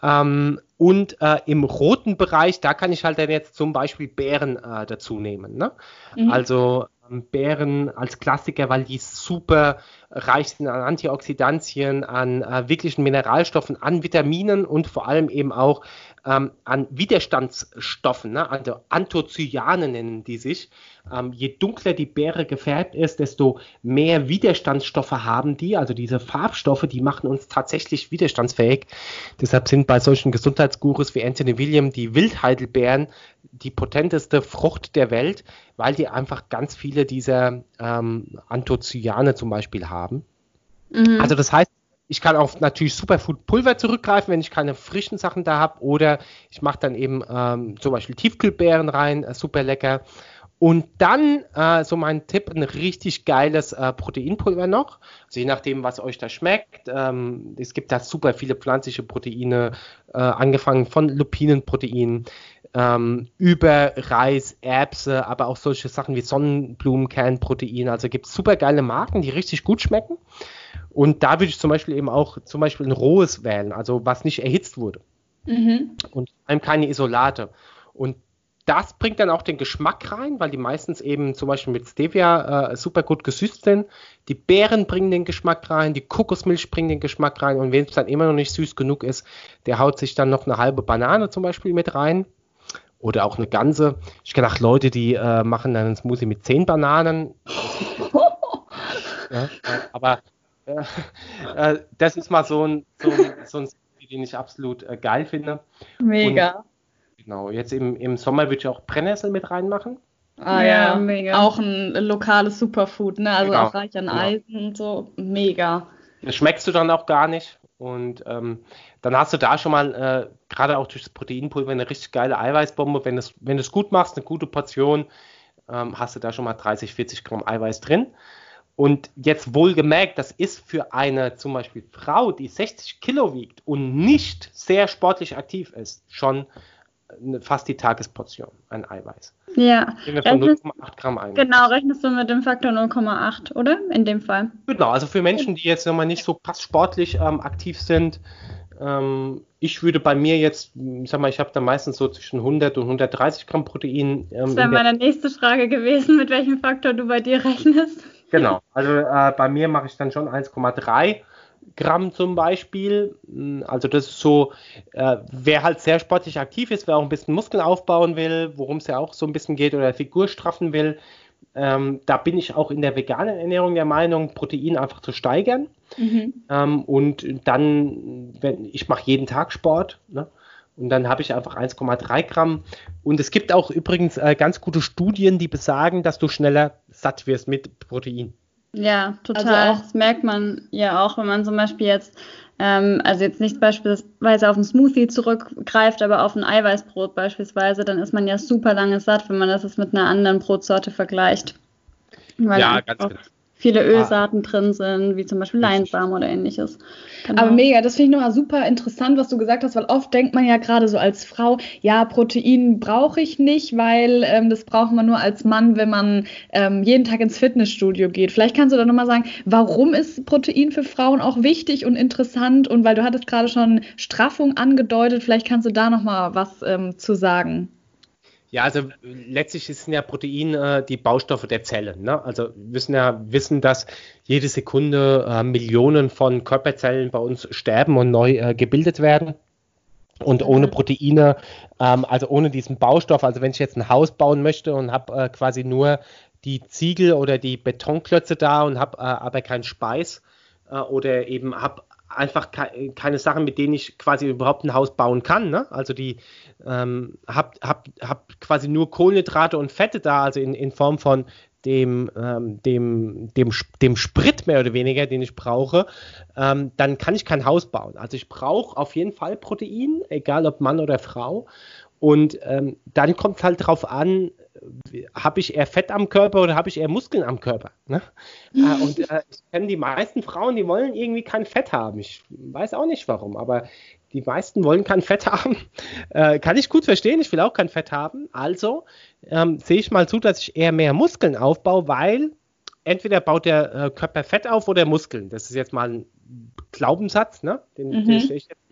Ähm, 0.02 0.59
und 0.85 1.17
äh, 1.23 1.38
im 1.47 1.64
roten 1.64 2.19
Bereich, 2.19 2.61
da 2.61 2.75
kann 2.75 2.93
ich 2.93 3.07
halt 3.07 3.19
dann 3.19 3.31
jetzt 3.31 3.55
zum 3.55 3.73
Beispiel 3.73 4.07
Beeren 4.07 4.57
äh, 4.57 4.85
dazu 4.85 5.19
nehmen. 5.19 5.57
Ne? 5.57 5.73
Mhm. 6.14 6.31
Also 6.31 6.88
ähm, 7.11 7.25
Beeren 7.31 7.88
als 7.88 8.19
Klassiker, 8.19 8.69
weil 8.69 8.85
die 8.85 8.99
super 8.99 9.79
reich 10.11 10.50
sind 10.50 10.69
an 10.69 10.83
Antioxidantien, 10.83 12.05
an 12.05 12.43
äh, 12.43 12.69
wirklichen 12.69 13.03
Mineralstoffen, 13.03 13.81
an 13.81 14.03
Vitaminen 14.03 14.67
und 14.67 14.87
vor 14.87 15.09
allem 15.09 15.31
eben 15.31 15.53
auch 15.53 15.81
ähm, 16.26 16.53
an 16.64 16.87
Widerstandsstoffen, 16.91 18.33
ne? 18.33 18.50
also 18.50 18.76
Anthocyanen 18.88 19.93
nennen 19.93 20.25
die 20.25 20.38
sich. 20.38 20.71
Ähm, 21.12 21.33
je 21.35 21.55
dunkler 21.59 21.93
die 21.93 22.07
Beere 22.07 22.47
gefärbt 22.47 22.95
ist, 22.95 23.19
desto 23.19 23.59
mehr 23.83 24.29
Widerstandsstoffe 24.29 25.11
haben 25.11 25.59
die. 25.59 25.76
Also 25.76 25.93
diese 25.93 26.19
Farbstoffe, 26.19 26.87
die 26.87 27.03
machen 27.03 27.29
uns 27.29 27.49
tatsächlich 27.49 28.11
widerstandsfähig. 28.11 28.87
Deshalb 29.41 29.69
sind 29.69 29.87
bei 29.87 30.00
solchen 30.00 30.33
Gesundheitsgurus 30.75 31.14
wie 31.14 31.25
Anthony 31.25 31.59
William 31.59 31.90
die 31.93 32.14
Wildheidelbeeren 32.14 33.09
die 33.52 33.71
potenteste 33.71 34.43
Frucht 34.43 34.97
der 34.97 35.11
Welt, 35.11 35.45
weil 35.76 35.95
die 35.95 36.09
einfach 36.09 36.49
ganz 36.49 36.75
viele 36.75 37.07
dieser 37.07 37.62
ähm, 37.78 38.40
Anthocyane 38.49 39.35
zum 39.35 39.50
Beispiel 39.50 39.88
haben. 39.88 40.25
Mhm. 40.90 41.21
Also 41.21 41.35
das 41.35 41.52
heißt, 41.52 41.71
ich 42.09 42.21
kann 42.21 42.37
auf 42.37 42.61
natürlich 42.61 42.95
Superfood-Pulver 42.95 43.78
zurückgreifen, 43.78 44.33
wenn 44.33 44.40
ich 44.40 44.50
keine 44.50 44.75
frischen 44.75 45.19
Sachen 45.19 45.45
da 45.45 45.59
habe. 45.59 45.81
Oder 45.81 46.19
ich 46.50 46.62
mache 46.62 46.78
dann 46.78 46.95
eben 46.95 47.23
ähm, 47.28 47.81
zum 47.81 47.93
Beispiel 47.93 48.14
Tiefkühlbeeren 48.14 48.88
rein, 48.88 49.25
äh, 49.25 49.35
super 49.35 49.62
lecker. 49.62 50.02
Und 50.58 50.87
dann, 50.99 51.44
äh, 51.54 51.84
so 51.84 51.96
mein 51.96 52.26
Tipp, 52.26 52.50
ein 52.50 52.62
richtig 52.62 53.25
geiles 53.25 53.73
äh, 53.73 53.92
Proteinpulver 53.92 54.66
noch. 54.66 54.99
Also 55.26 55.40
je 55.40 55.46
nachdem, 55.46 55.82
was 55.82 56.00
euch 56.00 56.16
da 56.16 56.28
schmeckt. 56.28 56.88
Ähm, 56.88 57.56
es 57.58 57.75
gibt 57.75 57.92
da 57.92 58.00
super 58.00 58.34
viele 58.34 58.54
pflanzliche 58.54 59.02
Proteine, 59.02 59.73
äh, 60.12 60.18
angefangen 60.18 60.87
von 60.87 61.08
Lupinenproteinen 61.08 62.25
ähm, 62.75 63.28
über 63.38 63.92
Reis, 63.96 64.56
Erbse, 64.61 65.26
aber 65.26 65.46
auch 65.46 65.56
solche 65.56 65.88
Sachen 65.88 66.16
wie 66.16 66.23
Sonnenblumenkernprotein. 66.23 67.88
Also 67.88 68.08
gibt 68.08 68.26
es 68.26 68.34
super 68.34 68.56
geile 68.56 68.82
Marken, 68.82 69.23
die 69.23 69.30
richtig 69.30 69.64
gut 69.64 69.80
schmecken. 69.80 70.18
Und 70.90 71.23
da 71.23 71.34
würde 71.34 71.46
ich 71.46 71.58
zum 71.58 71.70
Beispiel 71.70 71.96
eben 71.96 72.08
auch 72.08 72.38
zum 72.44 72.61
Beispiel 72.61 72.87
ein 72.87 72.92
rohes 72.92 73.44
wählen, 73.44 73.73
also 73.73 74.04
was 74.04 74.25
nicht 74.25 74.42
erhitzt 74.42 74.76
wurde. 74.76 75.00
Mhm. 75.46 75.96
Und 76.11 76.30
einem 76.46 76.61
keine 76.61 76.88
Isolate. 76.88 77.50
Und 77.92 78.16
das 78.66 78.94
bringt 78.94 79.21
dann 79.21 79.30
auch 79.30 79.42
den 79.42 79.59
Geschmack 79.59 80.11
rein, 80.11 80.40
weil 80.40 80.50
die 80.50 80.56
meistens 80.56 81.00
eben 81.00 81.35
zum 81.35 81.49
Beispiel 81.49 81.73
mit 81.73 81.87
Stevia 81.87 82.71
äh, 82.71 82.76
super 82.76 83.02
gut 83.02 83.23
gesüßt 83.23 83.64
sind. 83.64 83.87
Die 84.28 84.35
Beeren 84.35 84.87
bringen 84.87 85.11
den 85.11 85.25
Geschmack 85.25 85.68
rein, 85.68 85.92
die 85.92 86.00
Kokosmilch 86.00 86.71
bringt 86.71 86.90
den 86.90 87.00
Geschmack 87.00 87.42
rein 87.42 87.59
und 87.59 87.73
wenn 87.73 87.85
es 87.85 87.92
dann 87.92 88.09
immer 88.09 88.26
noch 88.26 88.33
nicht 88.33 88.52
süß 88.52 88.75
genug 88.75 89.04
ist, 89.04 89.26
der 89.66 89.78
haut 89.78 89.99
sich 89.99 90.14
dann 90.14 90.30
noch 90.30 90.47
eine 90.47 90.56
halbe 90.56 90.83
Banane 90.83 91.28
zum 91.28 91.42
Beispiel 91.42 91.75
mit 91.75 91.94
rein 91.94 92.25
oder 92.99 93.26
auch 93.26 93.37
eine 93.37 93.47
ganze. 93.47 93.97
Ich 94.25 94.33
kenne 94.33 94.47
auch 94.47 94.59
Leute, 94.61 94.90
die 94.90 95.14
äh, 95.14 95.44
machen 95.44 95.75
dann 95.75 95.87
einen 95.87 95.97
Smoothie 95.97 96.26
mit 96.26 96.44
zehn 96.44 96.64
Bananen. 96.64 97.35
ja, 99.30 99.50
aber 99.92 100.21
äh, 100.64 100.85
äh, 101.54 101.80
das 101.99 102.16
ist 102.16 102.30
mal 102.30 102.44
so 102.44 102.66
ein, 102.66 102.87
so 102.99 103.11
ein, 103.11 103.35
so 103.44 103.59
ein 103.59 103.68
den 104.11 104.23
ich 104.23 104.37
absolut 104.37 104.83
äh, 104.83 104.97
geil 104.97 105.26
finde. 105.26 105.61
Mega. 105.99 106.50
Und, 106.50 106.64
genau, 107.25 107.50
jetzt 107.50 107.73
im, 107.73 107.97
im 107.97 108.16
Sommer 108.16 108.45
würde 108.45 108.57
ich 108.57 108.66
auch 108.66 108.83
Brennnessel 108.87 109.31
mit 109.31 109.50
reinmachen. 109.50 109.99
Ah 110.38 110.62
ja, 110.62 110.66
ja, 110.66 110.95
mega. 110.97 111.40
Auch 111.40 111.59
ein 111.59 111.93
lokales 111.93 112.59
Superfood, 112.59 113.19
ne? 113.19 113.31
Also 113.31 113.52
genau, 113.52 113.66
auch 113.66 113.75
reich 113.75 113.97
an 113.97 114.07
genau. 114.07 114.19
Eisen 114.19 114.57
und 114.57 114.76
so. 114.76 115.12
Mega. 115.16 115.87
Das 116.23 116.35
schmeckst 116.35 116.66
du 116.66 116.73
dann 116.73 116.90
auch 116.90 117.07
gar 117.07 117.28
nicht. 117.28 117.59
Und 117.78 118.25
ähm, 118.26 118.64
dann 119.02 119.16
hast 119.16 119.33
du 119.33 119.37
da 119.37 119.59
schon 119.59 119.73
mal, 119.73 119.95
äh, 119.95 120.35
gerade 120.49 120.78
auch 120.78 120.87
durch 120.87 121.04
das 121.04 121.11
Proteinpulver, 121.11 121.71
eine 121.71 121.88
richtig 121.88 122.12
geile 122.12 122.38
Eiweißbombe. 122.38 123.04
Wenn 123.04 123.16
du 123.16 123.21
es 123.21 123.35
wenn 123.40 123.62
gut 123.62 123.93
machst, 123.93 124.16
eine 124.16 124.25
gute 124.25 124.47
Portion, 124.47 125.07
ähm, 125.69 125.99
hast 125.99 126.16
du 126.16 126.21
da 126.21 126.33
schon 126.33 126.45
mal 126.45 126.54
30, 126.54 126.95
40 126.95 127.25
Gramm 127.25 127.47
Eiweiß 127.47 127.81
drin. 127.81 128.09
Und 128.76 129.11
jetzt 129.14 129.54
wohlgemerkt, 129.54 130.19
das 130.19 130.33
ist 130.33 130.66
für 130.66 130.93
eine 130.93 131.37
zum 131.37 131.52
Beispiel 131.52 131.85
Frau, 131.93 132.33
die 132.33 132.49
60 132.49 133.00
Kilo 133.00 133.33
wiegt 133.33 133.62
und 133.64 133.95
nicht 133.95 134.50
sehr 134.52 134.88
sportlich 134.88 135.37
aktiv 135.37 135.73
ist, 135.75 136.02
schon 136.09 136.47
fast 137.40 137.68
die 137.68 137.76
Tagesportion 137.76 138.49
an 138.70 138.84
Eiweiß. 138.88 139.34
Ja. 139.56 139.94
Gehen 140.04 140.14
wir 140.14 140.23
von 140.23 140.42
0,8 140.42 140.96
Gramm 140.96 141.18
ein. 141.18 141.34
Genau, 141.34 141.68
rechnest 141.68 142.02
du 142.02 142.11
mit 142.11 142.28
dem 142.28 142.42
Faktor 142.42 142.73
0,8, 142.73 143.54
oder? 143.54 143.78
In 143.90 144.04
dem 144.04 144.20
Fall. 144.20 144.50
Genau, 144.66 144.90
also 144.90 145.06
für 145.06 145.23
Menschen, 145.23 145.54
die 145.54 145.62
jetzt 145.62 145.87
nochmal 145.87 146.06
nicht 146.06 146.25
so 146.25 146.40
fast 146.44 146.62
sportlich 146.62 147.16
ähm, 147.16 147.40
aktiv 147.40 147.80
sind, 147.80 148.20
ähm, 148.80 149.42
ich 149.61 149.82
würde 149.82 150.00
bei 150.00 150.14
mir 150.14 150.37
jetzt, 150.38 150.73
ich 150.75 151.11
sag 151.11 151.20
mal, 151.20 151.28
ich 151.28 151.38
habe 151.38 151.50
da 151.52 151.61
meistens 151.61 151.96
so 151.96 152.08
zwischen 152.08 152.40
100 152.40 152.76
und 152.76 152.84
130 152.84 153.46
Gramm 153.46 153.64
Protein. 153.64 154.28
Ähm, 154.30 154.46
das 154.46 154.56
wäre 154.56 154.68
meine 154.68 154.94
nächste 154.94 155.30
Frage 155.30 155.68
gewesen, 155.68 156.16
mit 156.16 156.30
welchem 156.30 156.58
Faktor 156.58 156.92
du 156.92 157.06
bei 157.06 157.20
dir 157.20 157.37
rechnest. 157.44 158.04
Genau, 158.30 158.61
also 158.73 158.90
äh, 158.90 159.32
bei 159.37 159.49
mir 159.49 159.68
mache 159.68 159.87
ich 159.87 159.96
dann 159.96 160.11
schon 160.11 160.28
1,3 160.28 161.20
Gramm 161.76 162.12
zum 162.12 162.35
Beispiel. 162.35 163.16
Hm, 163.26 163.64
also 163.66 163.88
das 163.88 164.06
ist 164.06 164.21
so, 164.21 164.52
äh, 164.92 165.16
wer 165.30 165.62
halt 165.62 165.80
sehr 165.80 165.99
sportlich 165.99 166.38
aktiv 166.38 166.71
ist, 166.71 166.87
wer 166.87 166.97
auch 166.97 167.02
ein 167.02 167.09
bisschen 167.09 167.35
Muskeln 167.35 167.62
aufbauen 167.62 168.16
will, 168.16 168.52
worum 168.56 168.78
es 168.78 168.87
ja 168.87 168.99
auch 168.99 169.14
so 169.14 169.26
ein 169.26 169.33
bisschen 169.33 169.56
geht 169.56 169.75
oder 169.75 169.92
Figur 169.94 170.28
straffen 170.28 170.73
will, 170.73 170.99
ähm, 171.54 172.00
da 172.06 172.16
bin 172.16 172.37
ich 172.37 172.54
auch 172.54 172.71
in 172.71 172.83
der 172.83 172.97
veganen 172.97 173.38
Ernährung 173.38 173.75
der 173.75 173.85
Meinung, 173.85 174.35
Protein 174.35 174.76
einfach 174.76 175.00
zu 175.00 175.12
steigern. 175.12 175.68
Mhm. 175.97 176.35
Ähm, 176.49 176.83
und 176.85 177.26
dann, 177.44 178.35
wenn 178.40 178.64
ich 178.64 178.88
mache 178.88 179.02
jeden 179.04 179.26
Tag 179.26 179.52
Sport, 179.52 180.00
ne? 180.09 180.26
und 180.76 180.88
dann 180.88 181.09
habe 181.09 181.23
ich 181.23 181.35
einfach 181.35 181.56
1,3 181.56 182.23
Gramm. 182.25 182.64
Und 183.04 183.21
es 183.21 183.30
gibt 183.30 183.52
auch 183.52 183.71
übrigens 183.71 184.16
äh, 184.16 184.35
ganz 184.37 184.61
gute 184.61 184.80
Studien, 184.80 185.38
die 185.38 185.47
besagen, 185.47 186.02
dass 186.02 186.18
du 186.18 186.26
schneller 186.26 186.78
satt 186.88 187.26
wirst 187.26 187.47
mit 187.47 187.78
Protein. 187.78 188.35
Ja, 188.75 189.14
total. 189.25 189.47
Also 189.47 189.83
das 189.83 189.95
merkt 189.95 190.25
man 190.25 190.62
ja 190.71 191.04
auch, 191.04 191.16
wenn 191.19 191.26
man 191.26 191.45
zum 191.45 191.57
Beispiel 191.57 191.87
jetzt, 191.87 192.16
ähm, 192.59 193.00
also 193.04 193.25
jetzt 193.25 193.40
nicht 193.40 193.61
beispielsweise 193.61 194.50
auf 194.50 194.57
einen 194.57 194.64
Smoothie 194.64 195.07
zurückgreift, 195.07 196.02
aber 196.02 196.25
auf 196.25 196.37
ein 196.37 196.45
Eiweißbrot 196.45 197.14
beispielsweise, 197.14 197.85
dann 197.85 197.99
ist 197.99 198.12
man 198.12 198.26
ja 198.26 198.38
super 198.38 198.75
lange 198.75 199.00
satt, 199.00 199.28
wenn 199.28 199.38
man 199.38 199.49
das 199.49 199.62
jetzt 199.62 199.78
mit 199.78 199.95
einer 199.95 200.09
anderen 200.09 200.40
Brotsorte 200.40 200.90
vergleicht. 200.90 201.54
Weil 202.38 202.61
ja, 202.61 202.81
ganz 202.81 203.00
genau 203.00 203.21
viele 203.64 203.80
ah. 203.80 203.85
Ölsaaten 203.85 204.40
ah. 204.40 204.42
drin 204.42 204.73
sind, 204.75 205.16
wie 205.16 205.25
zum 205.25 205.38
Beispiel 205.38 205.61
Leinsamen 205.61 206.12
oder 206.12 206.28
ähnliches. 206.28 206.78
Genau. 207.26 207.40
Aber 207.40 207.50
mega, 207.50 207.80
das 207.80 207.97
finde 207.97 208.11
ich 208.11 208.16
nochmal 208.16 208.33
super 208.33 208.66
interessant, 208.66 209.16
was 209.16 209.30
du 209.30 209.38
gesagt 209.38 209.64
hast, 209.64 209.75
weil 209.75 209.87
oft 209.87 210.12
denkt 210.12 210.35
man 210.35 210.44
ja 210.44 210.59
gerade 210.59 210.87
so 210.87 210.99
als 210.99 211.25
Frau, 211.25 211.56
ja, 211.80 212.04
Protein 212.04 212.78
brauche 212.78 213.23
ich 213.23 213.38
nicht, 213.38 213.75
weil 213.75 214.23
ähm, 214.26 214.50
das 214.50 214.64
braucht 214.64 214.92
man 214.92 215.06
nur 215.06 215.16
als 215.16 215.44
Mann, 215.44 215.76
wenn 215.76 215.88
man 215.88 216.26
ähm, 216.52 216.83
jeden 216.83 217.04
Tag 217.04 217.21
ins 217.21 217.38
Fitnessstudio 217.38 218.11
geht. 218.11 218.33
Vielleicht 218.33 218.54
kannst 218.54 218.75
du 218.75 218.76
da 218.76 218.85
nochmal 218.85 219.06
sagen, 219.06 219.25
warum 219.47 219.94
ist 219.94 220.26
Protein 220.26 220.71
für 220.71 220.85
Frauen 220.85 221.23
auch 221.23 221.42
wichtig 221.42 221.87
und 221.87 221.97
interessant? 221.97 222.68
Und 222.68 222.85
weil 222.85 222.94
du 222.94 223.02
hattest 223.02 223.26
gerade 223.26 223.49
schon 223.49 223.80
Straffung 223.97 224.59
angedeutet, 224.59 225.23
vielleicht 225.23 225.47
kannst 225.47 225.66
du 225.66 225.73
da 225.73 225.88
nochmal 225.88 226.35
was 226.35 226.61
ähm, 226.66 226.99
zu 226.99 227.14
sagen. 227.14 227.71
Ja, 228.54 228.62
also 228.62 228.82
letztlich 229.02 229.66
sind 229.66 229.94
ja 229.94 230.00
Proteine 230.00 230.76
äh, 230.76 230.87
die 230.87 230.96
Baustoffe 230.96 231.49
der 231.49 231.64
Zellen. 231.64 232.02
Ne? 232.02 232.25
Also 232.25 232.50
wir 232.54 232.66
müssen 232.66 232.94
ja 232.94 233.20
wissen, 233.26 233.61
dass 233.61 233.84
jede 234.23 234.46
Sekunde 234.46 235.26
äh, 235.28 235.42
Millionen 235.42 236.08
von 236.08 236.44
Körperzellen 236.44 237.11
bei 237.11 237.18
uns 237.18 237.49
sterben 237.50 237.96
und 237.96 238.12
neu 238.12 238.37
äh, 238.37 238.54
gebildet 238.54 239.00
werden. 239.00 239.34
Und 240.23 240.42
mhm. 240.42 240.46
ohne 240.46 240.68
Proteine, 240.68 241.37
ähm, 241.80 242.04
also 242.04 242.28
ohne 242.28 242.49
diesen 242.49 242.78
Baustoff, 242.78 243.25
also 243.25 243.40
wenn 243.40 243.50
ich 243.50 243.58
jetzt 243.58 243.76
ein 243.76 243.88
Haus 243.88 244.12
bauen 244.12 244.44
möchte 244.44 244.73
und 244.73 244.92
habe 244.92 245.25
äh, 245.25 245.28
quasi 245.30 245.64
nur 245.64 245.99
die 246.44 246.62
Ziegel 246.62 247.14
oder 247.14 247.38
die 247.38 247.56
Betonklötze 247.56 248.37
da 248.37 248.62
und 248.62 248.78
habe 248.78 248.99
äh, 248.99 249.00
aber 249.00 249.42
keinen 249.42 249.64
Speis 249.64 250.23
äh, 250.70 250.78
oder 250.78 251.26
eben 251.26 251.61
habe 251.61 251.82
einfach 252.16 252.50
ke 252.50 252.92
keine 252.94 253.18
Sachen, 253.18 253.44
mit 253.44 253.59
denen 253.59 253.75
ich 253.75 253.99
quasi 253.99 254.28
überhaupt 254.28 254.64
ein 254.64 254.75
Haus 254.75 254.97
bauen 254.97 255.23
kann. 255.23 255.50
Ne? 255.50 255.71
Also 255.71 255.92
die 255.92 256.18
ähm, 256.66 257.18
hab, 257.26 257.56
hab, 257.62 257.88
hab 258.00 258.40
quasi 258.40 258.68
nur 258.68 258.90
Kohlenhydrate 258.90 259.59
und 259.59 259.73
Fette 259.73 260.00
da, 260.00 260.25
also 260.25 260.40
in, 260.40 260.54
in 260.54 260.73
Form 260.73 260.99
von 260.99 261.26
dem, 261.64 262.11
ähm, 262.16 262.62
dem, 262.62 263.33
dem, 263.35 263.50
dem 263.80 263.97
Sprit 263.97 264.47
mehr 264.47 264.61
oder 264.61 264.73
weniger, 264.73 265.06
den 265.06 265.23
ich 265.23 265.35
brauche, 265.35 265.87
ähm, 266.37 266.73
dann 266.76 266.99
kann 266.99 267.14
ich 267.14 267.25
kein 267.25 267.44
Haus 267.44 267.66
bauen. 267.66 267.97
Also 267.97 268.16
ich 268.16 268.28
brauche 268.28 268.76
auf 268.76 268.94
jeden 268.97 269.12
Fall 269.12 269.37
Protein, 269.37 270.02
egal 270.11 270.47
ob 270.47 270.61
Mann 270.61 270.80
oder 270.80 270.99
Frau. 270.99 271.47
Und 272.00 272.38
ähm, 272.42 272.76
dann 272.92 273.16
kommt 273.16 273.38
es 273.38 273.44
halt 273.44 273.66
drauf 273.66 273.90
an, 273.90 274.30
habe 275.14 275.40
ich 275.40 275.56
eher 275.56 275.66
Fett 275.66 275.90
am 275.90 276.08
Körper 276.08 276.42
oder 276.42 276.54
habe 276.54 276.68
ich 276.68 276.78
eher 276.78 276.88
Muskeln 276.88 277.25
am 277.25 277.40
Körper? 277.40 277.73
Ne? 277.87 278.02
äh, 278.54 278.58
und 278.82 278.99
äh, 278.99 279.23
ich 279.30 279.38
kenne 279.50 279.66
die 279.66 279.76
meisten 279.76 280.23
Frauen, 280.23 280.56
die 280.56 280.66
wollen 280.66 280.94
irgendwie 280.94 281.23
kein 281.23 281.44
Fett 281.44 281.73
haben. 281.73 281.99
Ich 281.99 282.23
weiß 282.30 282.75
auch 282.75 282.87
nicht 282.87 283.06
warum, 283.08 283.37
aber 283.37 283.68
die 284.12 284.23
meisten 284.23 284.64
wollen 284.64 284.84
kein 284.84 285.02
Fett 285.02 285.26
haben. 285.26 285.56
Äh, 286.11 286.38
kann 286.38 286.56
ich 286.56 286.68
gut 286.68 286.84
verstehen, 286.84 287.20
ich 287.20 287.30
will 287.32 287.40
auch 287.40 287.52
kein 287.52 287.68
Fett 287.68 287.92
haben. 287.92 288.28
Also 288.32 288.84
ähm, 289.28 289.58
sehe 289.58 289.78
ich 289.78 289.90
mal 289.90 290.08
zu, 290.08 290.20
dass 290.20 290.38
ich 290.38 290.56
eher 290.56 290.73
mehr 290.73 290.92
Muskeln 290.92 291.37
aufbaue, 291.37 291.88
weil 291.88 292.30
entweder 292.84 293.20
baut 293.20 293.46
der 293.46 293.75
äh, 293.75 293.90
Körper 293.90 294.25
Fett 294.25 294.49
auf 294.49 294.68
oder 294.68 294.84
Muskeln. 294.84 295.28
Das 295.28 295.50
ist 295.50 295.56
jetzt 295.56 295.73
mal 295.73 295.88
ein 295.90 296.06
Glaubenssatz, 296.73 297.42
ne? 297.42 297.62
den, 297.76 297.88
mhm. 297.88 298.04
den 298.06 298.20
stelle 298.20 298.37
ich 298.37 298.49
jetzt 298.49 298.63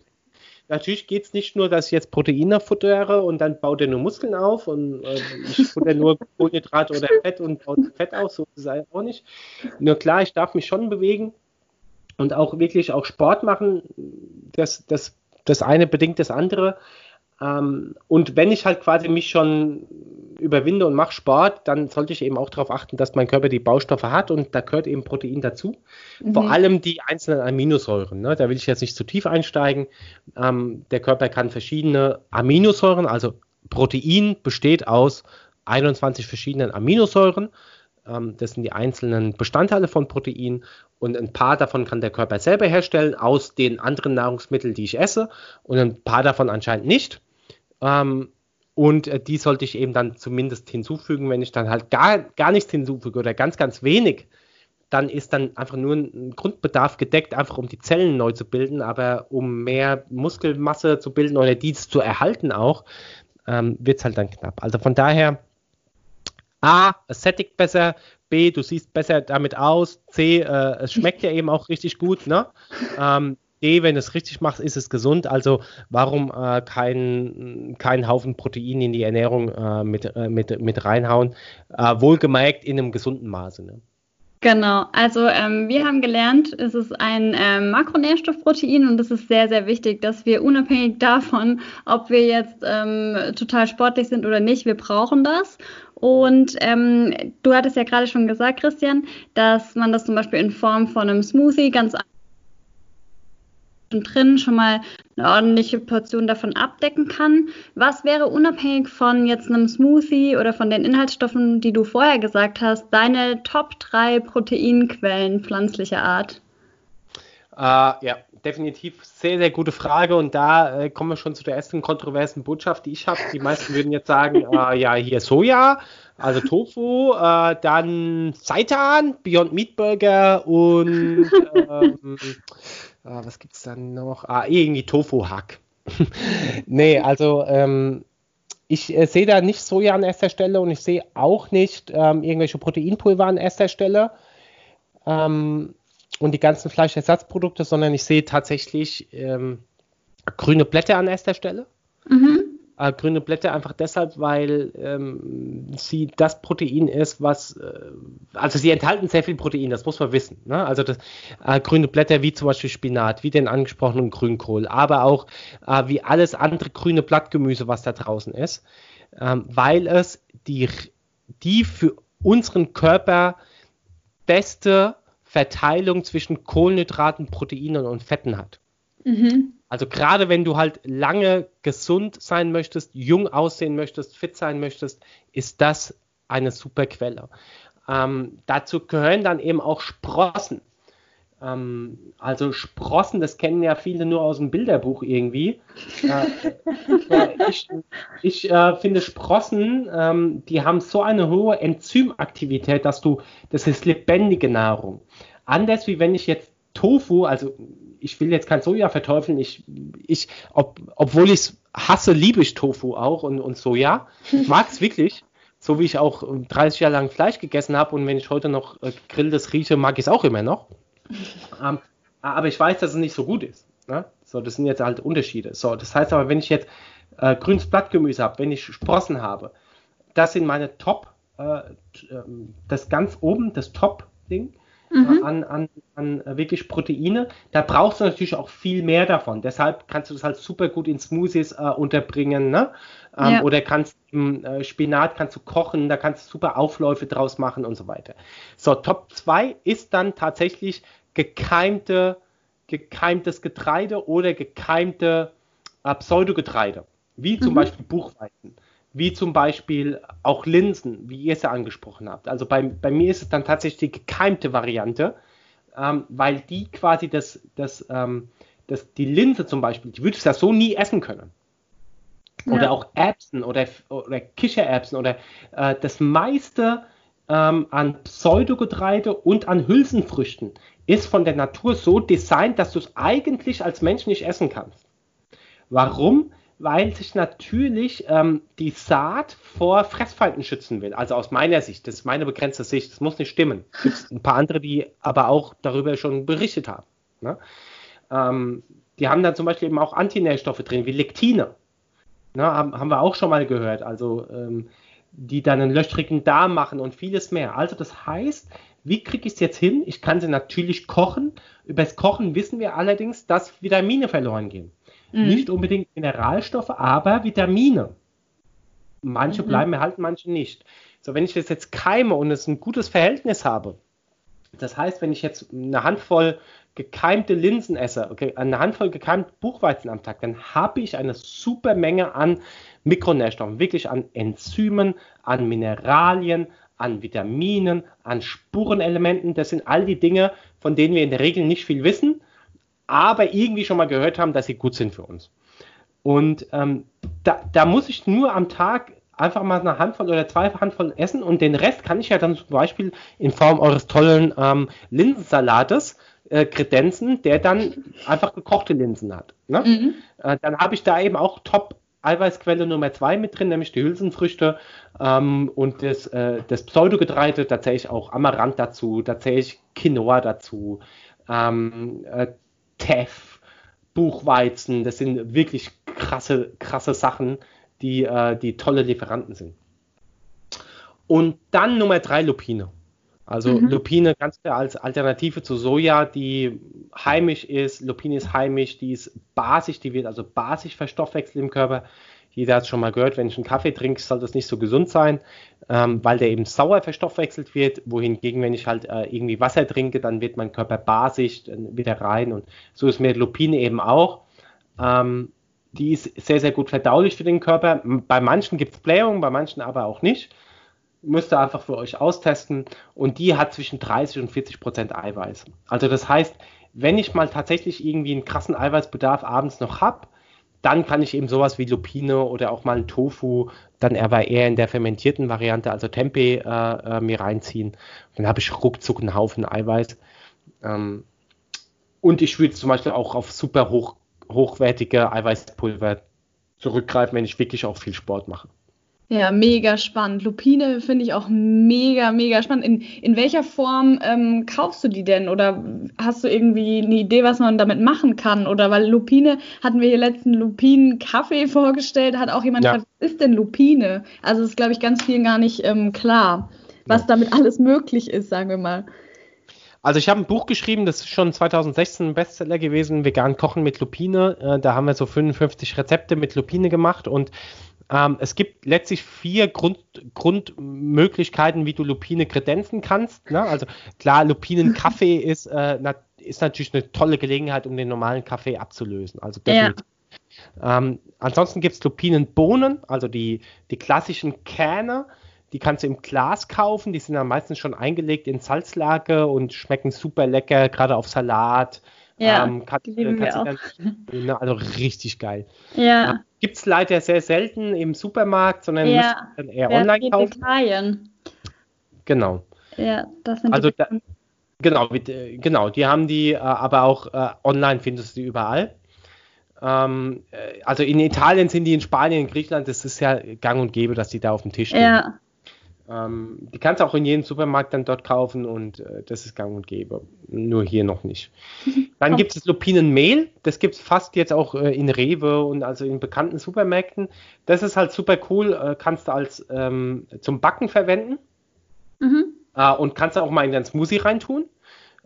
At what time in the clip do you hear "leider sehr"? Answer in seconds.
496.65-497.21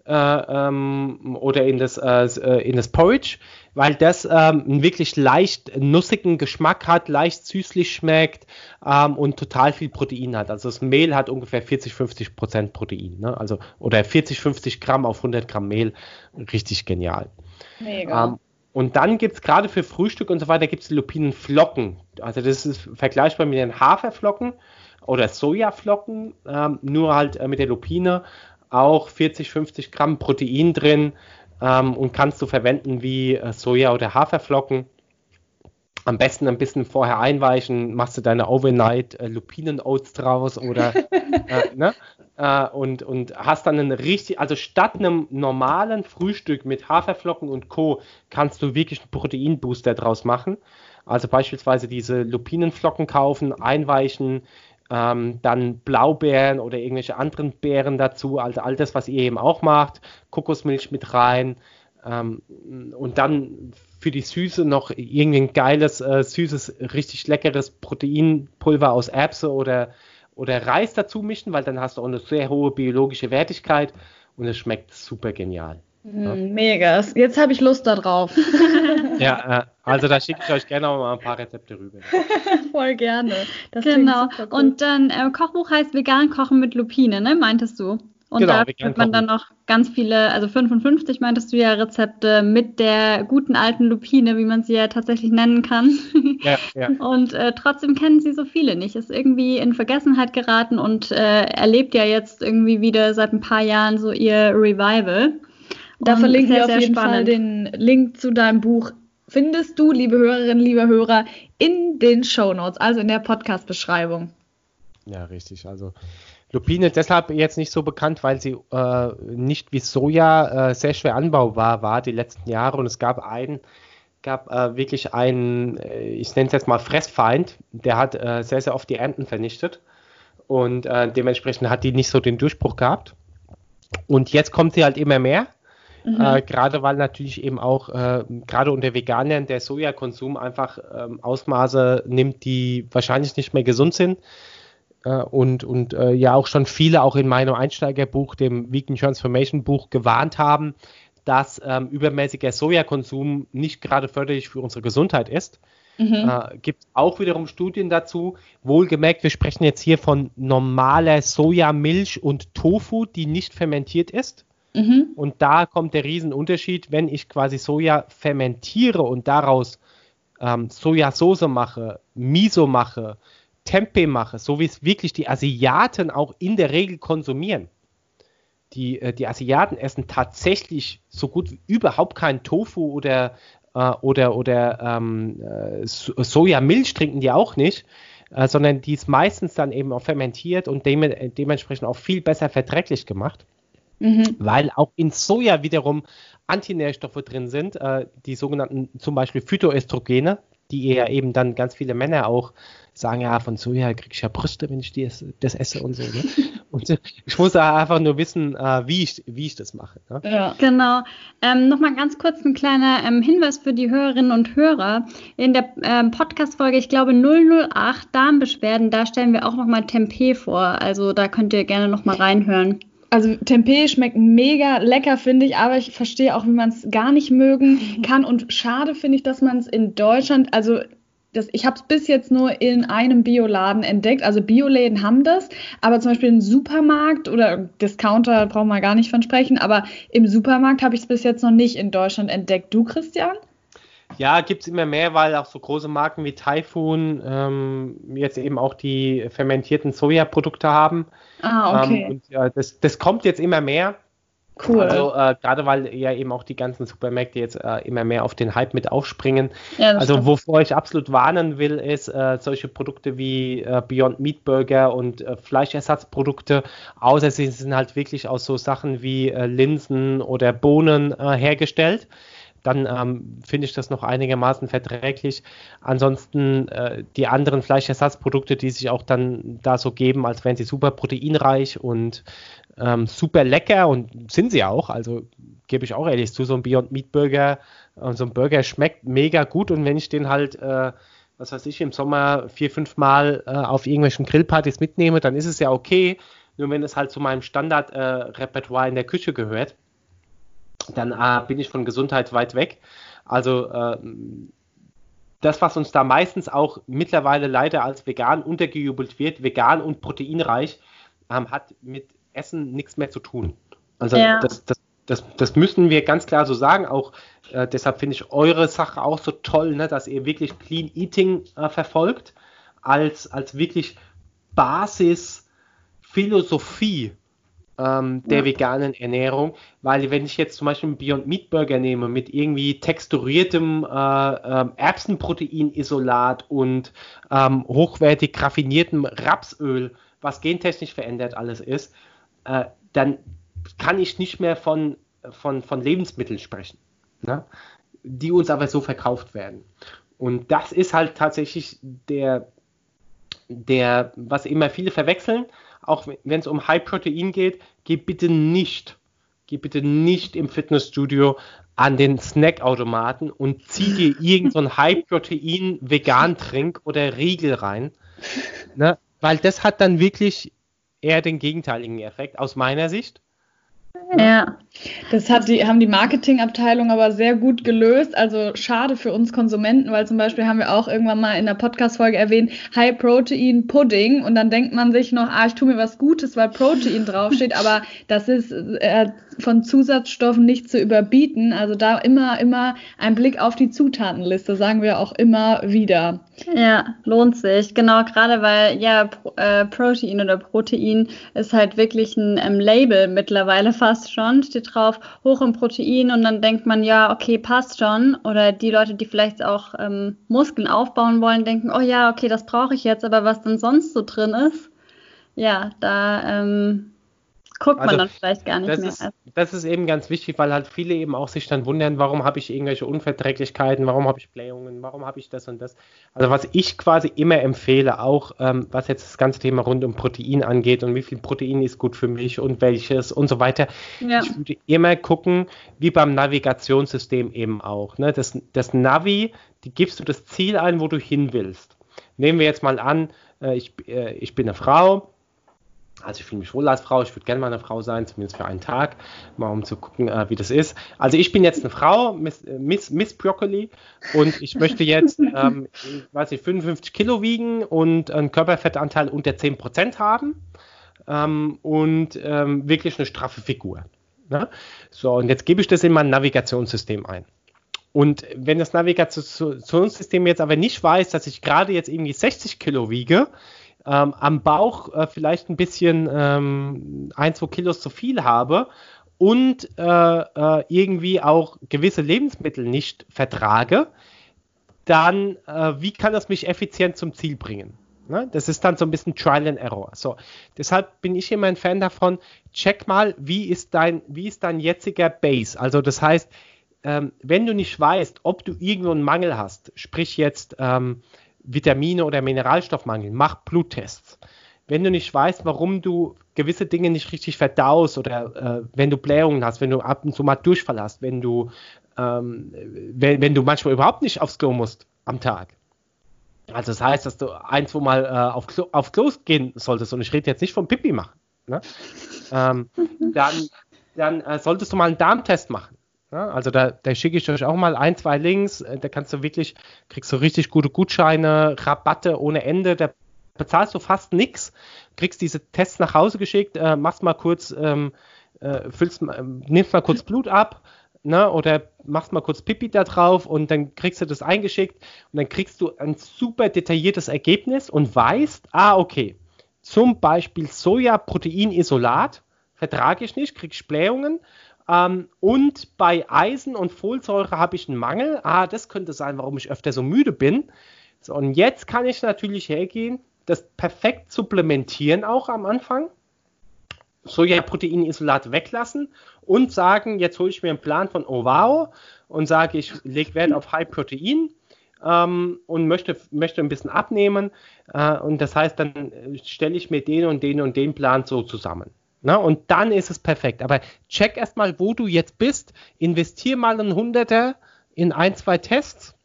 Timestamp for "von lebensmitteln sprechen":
345.62-346.78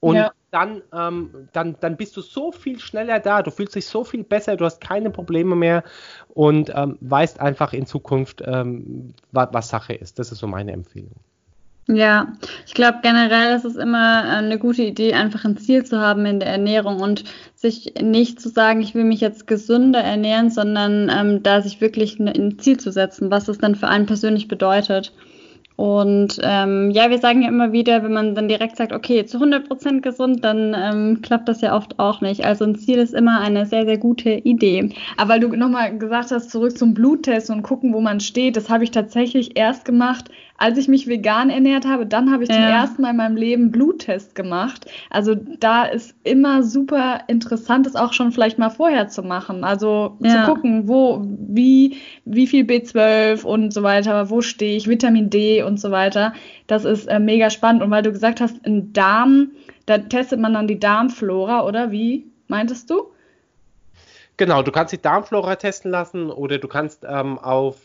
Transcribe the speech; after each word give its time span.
Und 0.00 0.16
ja. 0.16 0.32
dann, 0.50 0.80
ähm, 0.94 1.50
dann, 1.52 1.76
dann 1.80 1.98
bist 1.98 2.16
du 2.16 2.22
so 2.22 2.52
viel 2.52 2.80
schneller 2.80 3.20
da. 3.20 3.42
Du 3.42 3.50
fühlst 3.50 3.74
dich 3.74 3.84
so 3.86 4.02
viel 4.02 4.24
besser. 4.24 4.56
Du 4.56 4.64
hast 4.64 4.80
keine 4.80 5.10
Probleme 5.10 5.56
mehr 5.56 5.84
und 6.28 6.72
ähm, 6.74 6.96
weißt 7.02 7.38
einfach 7.38 7.74
in 7.74 7.84
Zukunft, 7.84 8.42
ähm, 8.46 9.12
was, 9.30 9.48
was 9.52 9.68
Sache 9.68 9.92
ist. 9.92 10.18
Das 10.18 10.32
ist 10.32 10.38
so 10.38 10.46
meine 10.46 10.72
Empfehlung. 10.72 11.20
Ja, 11.86 12.32
ich 12.66 12.72
glaube 12.72 13.00
generell 13.02 13.54
ist 13.56 13.66
es 13.66 13.76
immer 13.76 14.24
äh, 14.24 14.36
eine 14.38 14.58
gute 14.58 14.82
Idee, 14.82 15.12
einfach 15.12 15.44
ein 15.44 15.58
Ziel 15.58 15.84
zu 15.84 16.00
haben 16.00 16.24
in 16.24 16.40
der 16.40 16.48
Ernährung 16.48 17.00
und 17.00 17.24
sich 17.54 17.92
nicht 18.00 18.40
zu 18.40 18.48
sagen, 18.48 18.80
ich 18.80 18.94
will 18.94 19.04
mich 19.04 19.20
jetzt 19.20 19.46
gesünder 19.46 20.00
ernähren, 20.00 20.50
sondern 20.50 21.10
ähm, 21.14 21.42
da 21.42 21.60
sich 21.60 21.82
wirklich 21.82 22.18
ein 22.18 22.58
Ziel 22.58 22.78
zu 22.78 22.90
setzen, 22.90 23.30
was 23.30 23.48
es 23.48 23.58
dann 23.58 23.74
für 23.74 23.88
einen 23.88 24.06
persönlich 24.06 24.48
bedeutet. 24.48 25.12
Und 25.76 26.38
ähm, 26.42 26.92
ja, 26.92 27.10
wir 27.10 27.18
sagen 27.18 27.42
ja 27.42 27.48
immer 27.48 27.72
wieder, 27.72 28.04
wenn 28.04 28.12
man 28.12 28.36
dann 28.36 28.46
direkt 28.46 28.76
sagt, 28.76 28.92
okay, 28.92 29.26
zu 29.26 29.38
100% 29.38 30.02
gesund, 30.02 30.44
dann 30.44 30.72
ähm, 30.78 31.20
klappt 31.20 31.48
das 31.48 31.62
ja 31.62 31.74
oft 31.76 31.98
auch 31.98 32.20
nicht. 32.20 32.44
Also 32.44 32.64
ein 32.64 32.76
Ziel 32.76 32.98
ist 32.98 33.12
immer 33.12 33.40
eine 33.40 33.66
sehr, 33.66 33.84
sehr 33.84 33.98
gute 33.98 34.30
Idee. 34.30 34.90
Aber 35.16 35.30
weil 35.30 35.40
du 35.40 35.48
nochmal 35.48 35.98
gesagt 35.98 36.30
hast, 36.30 36.50
zurück 36.50 36.78
zum 36.78 36.94
Bluttest 36.94 37.50
und 37.50 37.62
gucken, 37.62 37.92
wo 37.92 38.00
man 38.00 38.20
steht, 38.20 38.56
das 38.56 38.70
habe 38.70 38.84
ich 38.84 38.92
tatsächlich 38.92 39.56
erst 39.56 39.84
gemacht, 39.84 40.30
als 40.56 40.78
ich 40.78 40.88
mich 40.88 41.08
vegan 41.08 41.50
ernährt 41.50 41.84
habe, 41.84 42.06
dann 42.06 42.30
habe 42.32 42.44
ich 42.44 42.48
ja. 42.48 42.54
zum 42.54 42.64
ersten 42.64 43.02
Mal 43.02 43.10
in 43.10 43.16
meinem 43.16 43.36
Leben 43.36 43.70
Bluttest 43.70 44.34
gemacht. 44.34 44.86
Also 45.10 45.34
da 45.34 45.84
ist 45.84 46.14
immer 46.22 46.62
super 46.62 47.20
interessant, 47.26 47.86
das 47.86 47.96
auch 47.96 48.12
schon 48.12 48.30
vielleicht 48.30 48.58
mal 48.58 48.70
vorher 48.70 49.08
zu 49.08 49.22
machen. 49.22 49.64
Also 49.64 50.16
ja. 50.20 50.44
zu 50.44 50.52
gucken, 50.52 50.86
wo, 50.86 51.22
wie, 51.24 51.96
wie 52.24 52.46
viel 52.46 52.64
B12 52.64 53.42
und 53.42 53.72
so 53.72 53.82
weiter, 53.82 54.30
wo 54.30 54.40
stehe 54.42 54.76
ich, 54.76 54.88
Vitamin 54.88 55.28
D 55.28 55.62
und 55.62 55.80
so 55.80 55.90
weiter. 55.90 56.32
Das 56.66 56.84
ist 56.84 57.06
äh, 57.06 57.18
mega 57.18 57.50
spannend. 57.50 57.82
Und 57.82 57.90
weil 57.90 58.02
du 58.02 58.12
gesagt 58.12 58.40
hast, 58.40 58.64
in 58.64 58.92
Darm, 58.92 59.50
da 59.86 59.98
testet 59.98 60.40
man 60.40 60.54
dann 60.54 60.68
die 60.68 60.78
Darmflora, 60.78 61.66
oder 61.66 61.90
wie 61.90 62.26
meintest 62.46 62.90
du? 62.90 63.13
Genau, 64.36 64.62
du 64.62 64.72
kannst 64.72 64.92
die 64.92 65.00
Darmflora 65.00 65.54
testen 65.54 65.92
lassen 65.92 66.28
oder 66.28 66.58
du 66.58 66.66
kannst 66.66 67.04
ähm, 67.08 67.38
auf, 67.38 67.76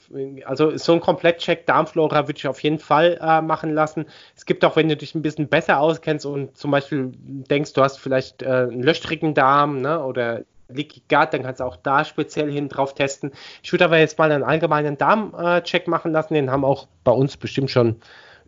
also 0.46 0.76
so 0.78 0.94
ein 0.94 1.00
Komplettcheck 1.00 1.68
Darmflora 1.68 2.28
würde 2.28 2.38
ich 2.38 2.48
auf 2.48 2.64
jeden 2.64 2.80
Fall 2.80 3.20
äh, 3.22 3.42
machen 3.42 3.76
lassen. 3.76 4.06
Es 4.36 4.48
gibt 4.48 4.66
auch, 4.66 4.76
wenn 4.76 4.90
du 4.90 4.98
dich 4.98 5.14
ein 5.14 5.22
bisschen 5.22 5.48
besser 5.48 5.80
auskennst 5.80 6.26
und 6.26 6.58
zum 6.58 6.72
Beispiel 6.72 7.12
denkst, 7.16 7.74
du 7.74 7.84
hast 7.84 7.98
vielleicht 7.98 8.42
äh, 8.42 8.48
einen 8.48 8.82
löchrigen 8.82 9.36
Darm 9.36 9.82
ne, 9.82 10.04
oder 10.04 10.42
Leaky 10.70 11.04
Gut, 11.08 11.34
dann 11.34 11.44
kannst 11.44 11.60
du 11.60 11.66
auch 11.66 11.76
da 11.76 12.04
speziell 12.04 12.52
hin 12.52 12.68
drauf 12.68 12.96
testen. 12.96 13.32
Ich 13.62 13.72
würde 13.72 13.86
aber 13.86 14.00
jetzt 14.00 14.18
mal 14.18 14.32
einen 14.32 14.44
allgemeinen 14.44 14.98
Darmcheck 14.98 15.88
machen 15.88 16.12
lassen, 16.12 16.34
den 16.34 16.50
haben 16.50 16.66
auch 16.66 16.88
bei 17.04 17.12
uns 17.12 17.38
bestimmt 17.38 17.70
schon 17.70 17.98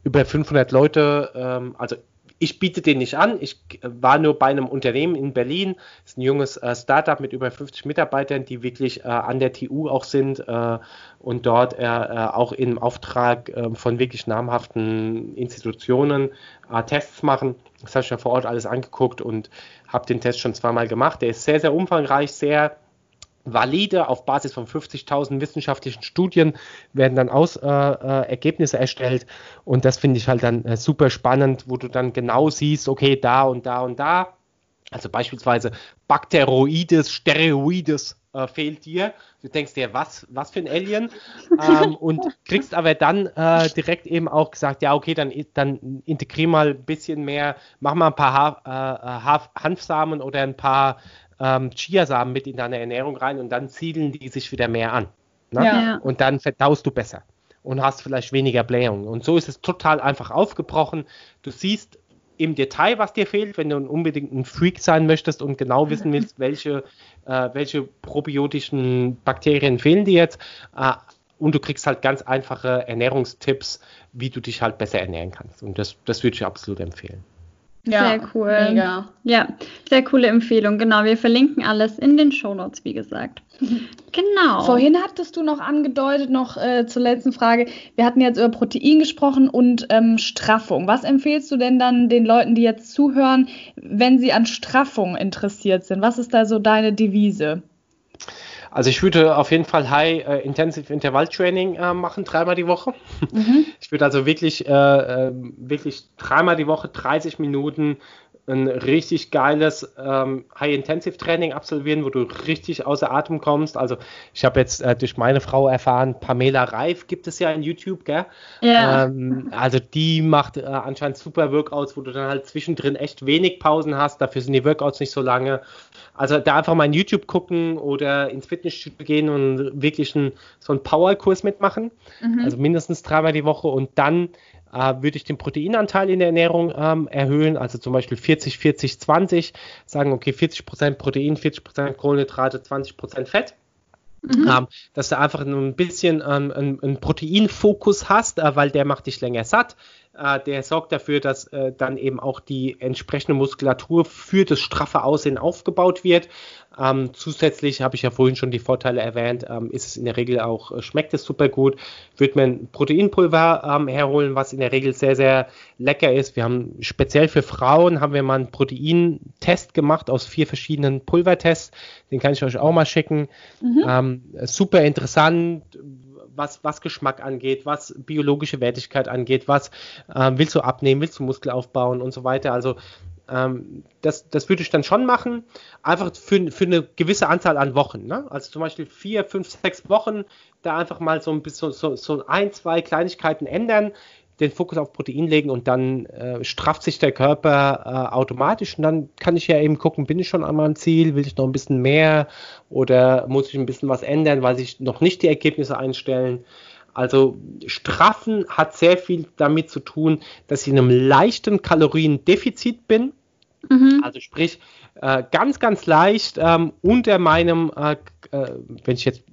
über 0.03 0.25
500 0.25 0.71
Leute, 0.71 1.31
ähm, 1.35 1.75
also 1.77 1.97
ich 2.41 2.57
biete 2.57 2.81
den 2.81 2.97
nicht 2.97 3.15
an. 3.15 3.37
Ich 3.39 3.61
war 3.83 4.17
nur 4.17 4.39
bei 4.39 4.47
einem 4.47 4.65
Unternehmen 4.67 5.15
in 5.15 5.31
Berlin. 5.31 5.75
Das 6.03 6.13
ist 6.13 6.17
ein 6.17 6.21
junges 6.21 6.57
äh, 6.57 6.75
Startup 6.75 7.19
mit 7.19 7.33
über 7.33 7.51
50 7.51 7.85
Mitarbeitern, 7.85 8.45
die 8.45 8.63
wirklich 8.63 9.05
äh, 9.05 9.09
an 9.09 9.37
der 9.37 9.53
TU 9.53 9.87
auch 9.87 10.03
sind 10.03 10.39
äh, 10.47 10.79
und 11.19 11.45
dort 11.45 11.77
äh, 11.77 11.83
äh, 11.83 11.85
auch 11.85 12.51
im 12.51 12.79
Auftrag 12.79 13.49
äh, 13.49 13.69
von 13.75 13.99
wirklich 13.99 14.25
namhaften 14.25 15.35
Institutionen 15.35 16.31
Tests 16.87 17.21
machen. 17.21 17.55
Das 17.81 17.95
habe 17.95 18.03
ich 18.03 18.09
ja 18.11 18.17
vor 18.17 18.31
Ort 18.31 18.45
alles 18.45 18.65
angeguckt 18.65 19.21
und 19.21 19.49
habe 19.89 20.05
den 20.05 20.21
Test 20.21 20.39
schon 20.39 20.53
zweimal 20.53 20.87
gemacht. 20.87 21.21
Der 21.21 21.29
ist 21.29 21.43
sehr, 21.43 21.59
sehr 21.59 21.73
umfangreich, 21.73 22.31
sehr 22.31 22.77
valide 23.45 24.07
auf 24.07 24.25
Basis 24.25 24.53
von 24.53 24.67
50.000 24.67 25.41
wissenschaftlichen 25.41 26.03
Studien 26.03 26.53
werden 26.93 27.15
dann 27.15 27.29
aus 27.29 27.55
äh, 27.55 27.67
äh, 27.67 28.29
Ergebnisse 28.29 28.77
erstellt 28.77 29.25
und 29.65 29.85
das 29.85 29.97
finde 29.97 30.17
ich 30.17 30.27
halt 30.27 30.43
dann 30.43 30.65
äh, 30.65 30.77
super 30.77 31.09
spannend, 31.09 31.65
wo 31.67 31.77
du 31.77 31.87
dann 31.87 32.13
genau 32.13 32.49
siehst, 32.49 32.87
okay, 32.89 33.15
da 33.15 33.43
und 33.43 33.65
da 33.65 33.81
und 33.81 33.99
da, 33.99 34.33
also 34.91 35.09
beispielsweise 35.09 35.71
Bakteroides, 36.07 37.11
Steroides 37.11 38.17
äh, 38.33 38.47
fehlt 38.47 38.85
dir. 38.85 39.13
Du 39.41 39.47
denkst 39.47 39.73
dir, 39.73 39.93
was, 39.93 40.27
was 40.29 40.51
für 40.51 40.59
ein 40.59 40.67
Alien? 40.67 41.09
ähm, 41.61 41.95
und 41.95 42.25
kriegst 42.45 42.73
aber 42.73 42.93
dann 42.93 43.27
äh, 43.27 43.69
direkt 43.69 44.05
eben 44.05 44.27
auch 44.27 44.51
gesagt, 44.51 44.81
ja, 44.81 44.93
okay, 44.93 45.13
dann, 45.13 45.31
dann 45.53 46.03
integrier 46.05 46.47
mal 46.47 46.69
ein 46.69 46.83
bisschen 46.83 47.23
mehr, 47.23 47.55
mach 47.79 47.93
mal 47.93 48.07
ein 48.07 48.15
paar 48.15 48.33
ha 48.65 49.47
äh, 49.55 49.59
Hanfsamen 49.61 50.21
oder 50.21 50.41
ein 50.41 50.55
paar 50.55 50.97
ähm, 51.41 51.71
Chiasamen 51.71 52.31
mit 52.31 52.47
in 52.47 52.55
deine 52.55 52.79
Ernährung 52.79 53.17
rein 53.17 53.39
und 53.39 53.49
dann 53.49 53.67
siedeln 53.67 54.11
die 54.11 54.29
sich 54.29 54.51
wieder 54.51 54.67
mehr 54.67 54.93
an. 54.93 55.07
Ne? 55.49 55.65
Ja. 55.65 55.97
Und 55.97 56.21
dann 56.21 56.39
verdaust 56.39 56.85
du 56.85 56.91
besser 56.91 57.23
und 57.63 57.81
hast 57.81 58.01
vielleicht 58.01 58.31
weniger 58.31 58.63
Blähungen. 58.63 59.07
Und 59.07 59.25
so 59.25 59.37
ist 59.37 59.49
es 59.49 59.59
total 59.61 59.99
einfach 59.99 60.31
aufgebrochen. 60.31 61.05
Du 61.41 61.51
siehst 61.51 61.99
im 62.37 62.55
Detail, 62.55 62.97
was 62.97 63.13
dir 63.13 63.27
fehlt, 63.27 63.57
wenn 63.57 63.69
du 63.69 63.77
unbedingt 63.77 64.31
ein 64.31 64.45
Freak 64.45 64.79
sein 64.79 65.05
möchtest 65.05 65.41
und 65.41 65.57
genau 65.57 65.89
wissen 65.89 66.13
willst, 66.13 66.39
welche, 66.39 66.83
äh, 67.25 67.49
welche 67.53 67.83
probiotischen 67.83 69.17
Bakterien 69.23 69.79
fehlen 69.79 70.05
dir 70.05 70.13
jetzt. 70.13 70.39
Äh, 70.75 70.93
und 71.37 71.55
du 71.55 71.59
kriegst 71.59 71.87
halt 71.87 72.03
ganz 72.03 72.21
einfache 72.21 72.87
Ernährungstipps, 72.87 73.81
wie 74.13 74.29
du 74.29 74.41
dich 74.41 74.61
halt 74.61 74.77
besser 74.77 74.99
ernähren 74.99 75.31
kannst. 75.31 75.63
Und 75.63 75.79
das, 75.79 75.97
das 76.05 76.23
würde 76.23 76.35
ich 76.35 76.45
absolut 76.45 76.79
empfehlen. 76.79 77.23
Ja, 77.85 78.09
sehr 78.09 78.29
cool. 78.33 78.57
Mega. 78.69 79.07
Ja, 79.23 79.47
sehr 79.89 80.03
coole 80.03 80.27
Empfehlung. 80.27 80.77
Genau, 80.77 81.03
wir 81.03 81.17
verlinken 81.17 81.63
alles 81.63 81.97
in 81.97 82.15
den 82.15 82.31
Shownotes, 82.31 82.83
wie 82.85 82.93
gesagt. 82.93 83.41
Genau. 84.13 84.63
Vorhin 84.63 84.97
hattest 85.01 85.37
du 85.37 85.41
noch 85.41 85.61
angedeutet, 85.61 86.29
noch 86.29 86.57
äh, 86.57 86.85
zur 86.85 87.01
letzten 87.01 87.31
Frage. 87.31 87.67
Wir 87.95 88.03
hatten 88.03 88.19
jetzt 88.19 88.35
über 88.35 88.49
Protein 88.49 88.99
gesprochen 88.99 89.47
und 89.47 89.87
ähm, 89.89 90.17
Straffung. 90.17 90.85
Was 90.85 91.05
empfehlst 91.05 91.49
du 91.49 91.55
denn 91.55 91.79
dann 91.79 92.09
den 92.09 92.25
Leuten, 92.25 92.53
die 92.53 92.61
jetzt 92.61 92.91
zuhören, 92.91 93.47
wenn 93.77 94.19
sie 94.19 94.33
an 94.33 94.45
Straffung 94.45 95.15
interessiert 95.15 95.85
sind? 95.85 96.01
Was 96.01 96.17
ist 96.17 96.33
da 96.33 96.43
so 96.43 96.59
deine 96.59 96.91
Devise? 96.91 97.63
Also 98.71 98.89
ich 98.89 99.03
würde 99.03 99.35
auf 99.35 99.51
jeden 99.51 99.65
Fall 99.65 99.89
High 99.89 100.25
äh, 100.25 100.39
Intensive 100.39 100.91
Intervall 100.91 101.27
Training 101.27 101.75
äh, 101.75 101.93
machen, 101.93 102.23
dreimal 102.23 102.55
die 102.55 102.67
Woche. 102.67 102.93
Mhm. 103.31 103.65
Ich 103.81 103.91
würde 103.91 104.05
also 104.05 104.25
wirklich, 104.25 104.65
äh, 104.67 104.71
ähm, 104.71 105.53
wirklich 105.57 106.03
dreimal 106.15 106.55
die 106.55 106.67
Woche 106.67 106.87
30 106.87 107.39
Minuten 107.39 107.97
ein 108.47 108.67
richtig 108.67 109.31
geiles 109.31 109.93
ähm, 109.97 110.45
High-Intensive-Training 110.59 111.53
absolvieren, 111.53 112.03
wo 112.03 112.09
du 112.09 112.23
richtig 112.47 112.85
außer 112.85 113.11
Atem 113.11 113.39
kommst. 113.39 113.77
Also 113.77 113.97
ich 114.33 114.43
habe 114.43 114.59
jetzt 114.59 114.81
äh, 114.81 114.95
durch 114.95 115.17
meine 115.17 115.41
Frau 115.41 115.67
erfahren, 115.67 116.19
Pamela 116.19 116.63
Reif 116.63 117.07
gibt 117.07 117.27
es 117.27 117.39
ja 117.39 117.51
in 117.51 117.61
YouTube, 117.61 118.03
gell? 118.03 118.25
Ja. 118.61 119.05
Ähm, 119.05 119.49
also 119.51 119.79
die 119.79 120.21
macht 120.21 120.57
äh, 120.57 120.63
anscheinend 120.63 121.17
super 121.17 121.51
Workouts, 121.51 121.95
wo 121.95 122.01
du 122.01 122.11
dann 122.11 122.29
halt 122.29 122.47
zwischendrin 122.47 122.95
echt 122.95 123.25
wenig 123.25 123.59
Pausen 123.59 123.95
hast. 123.95 124.21
Dafür 124.21 124.41
sind 124.41 124.53
die 124.53 124.65
Workouts 124.65 124.99
nicht 124.99 125.11
so 125.11 125.21
lange. 125.21 125.61
Also 126.15 126.39
da 126.39 126.57
einfach 126.57 126.73
mal 126.73 126.85
in 126.85 126.93
YouTube 126.93 127.27
gucken 127.27 127.77
oder 127.77 128.29
ins 128.29 128.47
Fitnessstudio 128.47 129.05
gehen 129.05 129.29
und 129.29 129.81
wirklich 129.81 130.15
einen, 130.15 130.31
so 130.59 130.73
einen 130.73 130.83
Powerkurs 130.83 131.43
mitmachen. 131.43 131.91
Mhm. 132.21 132.41
Also 132.43 132.57
mindestens 132.57 133.03
dreimal 133.03 133.33
die 133.33 133.45
Woche 133.45 133.67
und 133.67 133.91
dann 133.95 134.29
äh, 134.73 135.01
würde 135.01 135.17
ich 135.17 135.23
den 135.23 135.37
Proteinanteil 135.37 136.09
in 136.09 136.19
der 136.19 136.27
Ernährung 136.27 136.73
ähm, 136.75 137.07
erhöhen, 137.07 137.57
also 137.57 137.77
zum 137.77 137.93
Beispiel 137.93 138.17
40, 138.17 138.57
40, 138.57 138.99
20, 138.99 139.53
sagen, 139.85 140.11
okay, 140.11 140.31
40% 140.31 140.95
Protein, 140.95 141.37
40% 141.37 141.93
Kohlenhydrate, 141.93 142.59
20% 142.59 143.25
Fett. 143.25 143.55
Mhm. 144.23 144.47
Ähm, 144.47 144.67
dass 144.93 145.09
du 145.09 145.17
einfach 145.17 145.41
ein 145.41 145.75
bisschen 145.75 146.21
ähm, 146.21 146.51
einen, 146.51 146.83
einen 146.83 146.99
Proteinfokus 146.99 148.07
hast, 148.07 148.37
äh, 148.37 148.55
weil 148.55 148.69
der 148.69 148.85
macht 148.85 149.07
dich 149.07 149.19
länger 149.19 149.43
satt. 149.43 149.75
Äh, 150.13 150.39
der 150.41 150.61
sorgt 150.63 150.91
dafür, 150.91 151.21
dass 151.21 151.47
äh, 151.47 151.71
dann 151.71 151.97
eben 151.97 152.19
auch 152.19 152.41
die 152.41 152.79
entsprechende 152.81 153.33
Muskulatur 153.33 154.03
für 154.03 154.43
das 154.43 154.59
straffe 154.59 155.03
Aussehen 155.03 155.37
aufgebaut 155.37 156.03
wird. 156.03 156.27
Ähm, 156.77 157.11
zusätzlich 157.13 157.81
habe 157.81 157.95
ich 157.95 158.01
ja 158.01 158.11
vorhin 158.11 158.35
schon 158.35 158.51
die 158.51 158.59
Vorteile 158.59 159.01
erwähnt, 159.01 159.45
ähm, 159.49 159.71
ist 159.71 159.87
es 159.87 159.97
in 159.97 160.05
der 160.05 160.17
Regel 160.17 160.39
auch, 160.41 160.71
äh, 160.71 160.81
schmeckt 160.81 161.13
es 161.13 161.23
super 161.23 161.47
gut. 161.47 161.77
Wird 162.17 162.35
man 162.35 162.67
Proteinpulver 162.71 163.63
ähm, 163.63 163.87
herholen, 163.87 164.35
was 164.35 164.51
in 164.51 164.59
der 164.59 164.73
Regel 164.73 164.93
sehr, 164.93 165.15
sehr 165.15 165.47
lecker 165.77 166.13
ist. 166.13 166.35
Wir 166.35 166.43
haben 166.43 166.75
speziell 166.81 167.29
für 167.29 167.41
Frauen 167.41 168.01
haben 168.01 168.13
wir 168.13 168.23
mal 168.23 168.35
einen 168.35 168.51
Proteintest 168.51 169.73
gemacht 169.73 170.09
aus 170.09 170.25
vier 170.25 170.45
verschiedenen 170.45 171.05
Pulvertests. 171.05 171.71
Den 172.09 172.19
kann 172.19 172.33
ich 172.33 172.43
euch 172.43 172.57
auch 172.57 172.73
mal 172.73 172.85
schicken. 172.85 173.29
Mhm. 173.61 173.83
Ähm, 173.87 174.23
super 174.43 174.81
interessant 174.81 175.63
was, 176.35 176.63
was 176.63 176.81
Geschmack 176.81 177.23
angeht, 177.23 177.65
was 177.65 177.93
biologische 177.97 178.61
Wertigkeit 178.61 179.07
angeht, 179.07 179.47
was 179.47 179.69
äh, 180.13 180.31
willst 180.35 180.55
du 180.55 180.61
abnehmen, 180.61 181.01
willst 181.01 181.19
du 181.19 181.23
Muskel 181.23 181.51
aufbauen 181.51 182.01
und 182.01 182.13
so 182.13 182.23
weiter. 182.23 182.53
Also 182.53 182.75
ähm, 183.29 183.83
das, 184.01 184.29
das 184.29 184.49
würde 184.49 184.61
ich 184.61 184.69
dann 184.69 184.83
schon 184.83 185.05
machen, 185.05 185.43
einfach 185.83 186.13
für, 186.15 186.51
für 186.51 186.65
eine 186.65 186.83
gewisse 186.83 187.29
Anzahl 187.29 187.57
an 187.57 187.75
Wochen. 187.75 188.05
Ne? 188.05 188.25
Also 188.29 188.51
zum 188.51 188.61
Beispiel 188.61 188.85
vier, 188.85 189.23
fünf, 189.23 189.49
sechs 189.49 189.87
Wochen, 189.89 190.25
da 190.61 190.77
einfach 190.77 190.99
mal 190.99 191.21
so 191.21 191.31
ein 191.31 191.41
bisschen 191.41 191.71
so, 191.71 191.95
so 191.95 192.25
ein, 192.27 192.51
zwei 192.51 192.81
Kleinigkeiten 192.81 193.47
ändern, 193.47 193.91
den 194.41 194.51
Fokus 194.51 194.77
auf 194.77 194.93
Protein 194.93 195.27
legen 195.27 195.49
und 195.49 195.67
dann 195.67 196.05
äh, 196.07 196.43
strafft 196.43 196.83
sich 196.83 196.99
der 196.99 197.11
Körper 197.11 197.83
äh, 197.85 198.13
automatisch 198.13 198.77
und 198.77 198.83
dann 198.83 199.09
kann 199.19 199.37
ich 199.37 199.47
ja 199.47 199.59
eben 199.59 199.77
gucken, 199.77 200.05
bin 200.05 200.19
ich 200.19 200.27
schon 200.27 200.43
an 200.43 200.55
meinem 200.55 200.75
Ziel, 200.75 201.15
will 201.15 201.25
ich 201.25 201.37
noch 201.37 201.45
ein 201.45 201.51
bisschen 201.51 201.81
mehr 201.81 202.27
oder 202.69 203.27
muss 203.27 203.49
ich 203.49 203.55
ein 203.55 203.65
bisschen 203.65 203.89
was 203.89 204.03
ändern, 204.03 204.41
weil 204.41 204.57
sich 204.57 204.79
noch 204.79 205.01
nicht 205.01 205.21
die 205.21 205.27
Ergebnisse 205.27 205.77
einstellen. 205.77 206.43
Also 206.93 207.37
Straffen 207.67 208.45
hat 208.49 208.75
sehr 208.75 208.97
viel 208.97 209.27
damit 209.37 209.69
zu 209.69 209.79
tun, 209.79 210.19
dass 210.47 210.63
ich 210.63 210.73
in 210.73 210.77
einem 210.77 210.89
leichten 210.89 211.61
Kaloriendefizit 211.61 212.87
bin 212.87 213.13
Mhm. 213.69 214.01
Also 214.03 214.19
sprich, 214.19 214.59
äh, 214.95 215.23
ganz, 215.31 215.59
ganz 215.59 215.85
leicht 215.85 216.37
ähm, 216.39 216.73
unter 216.81 217.19
meinem, 217.19 217.71
äh, 217.75 217.93
äh, 218.31 218.53
wenn 218.83 218.95
ich 218.95 219.05
jetzt, 219.05 219.23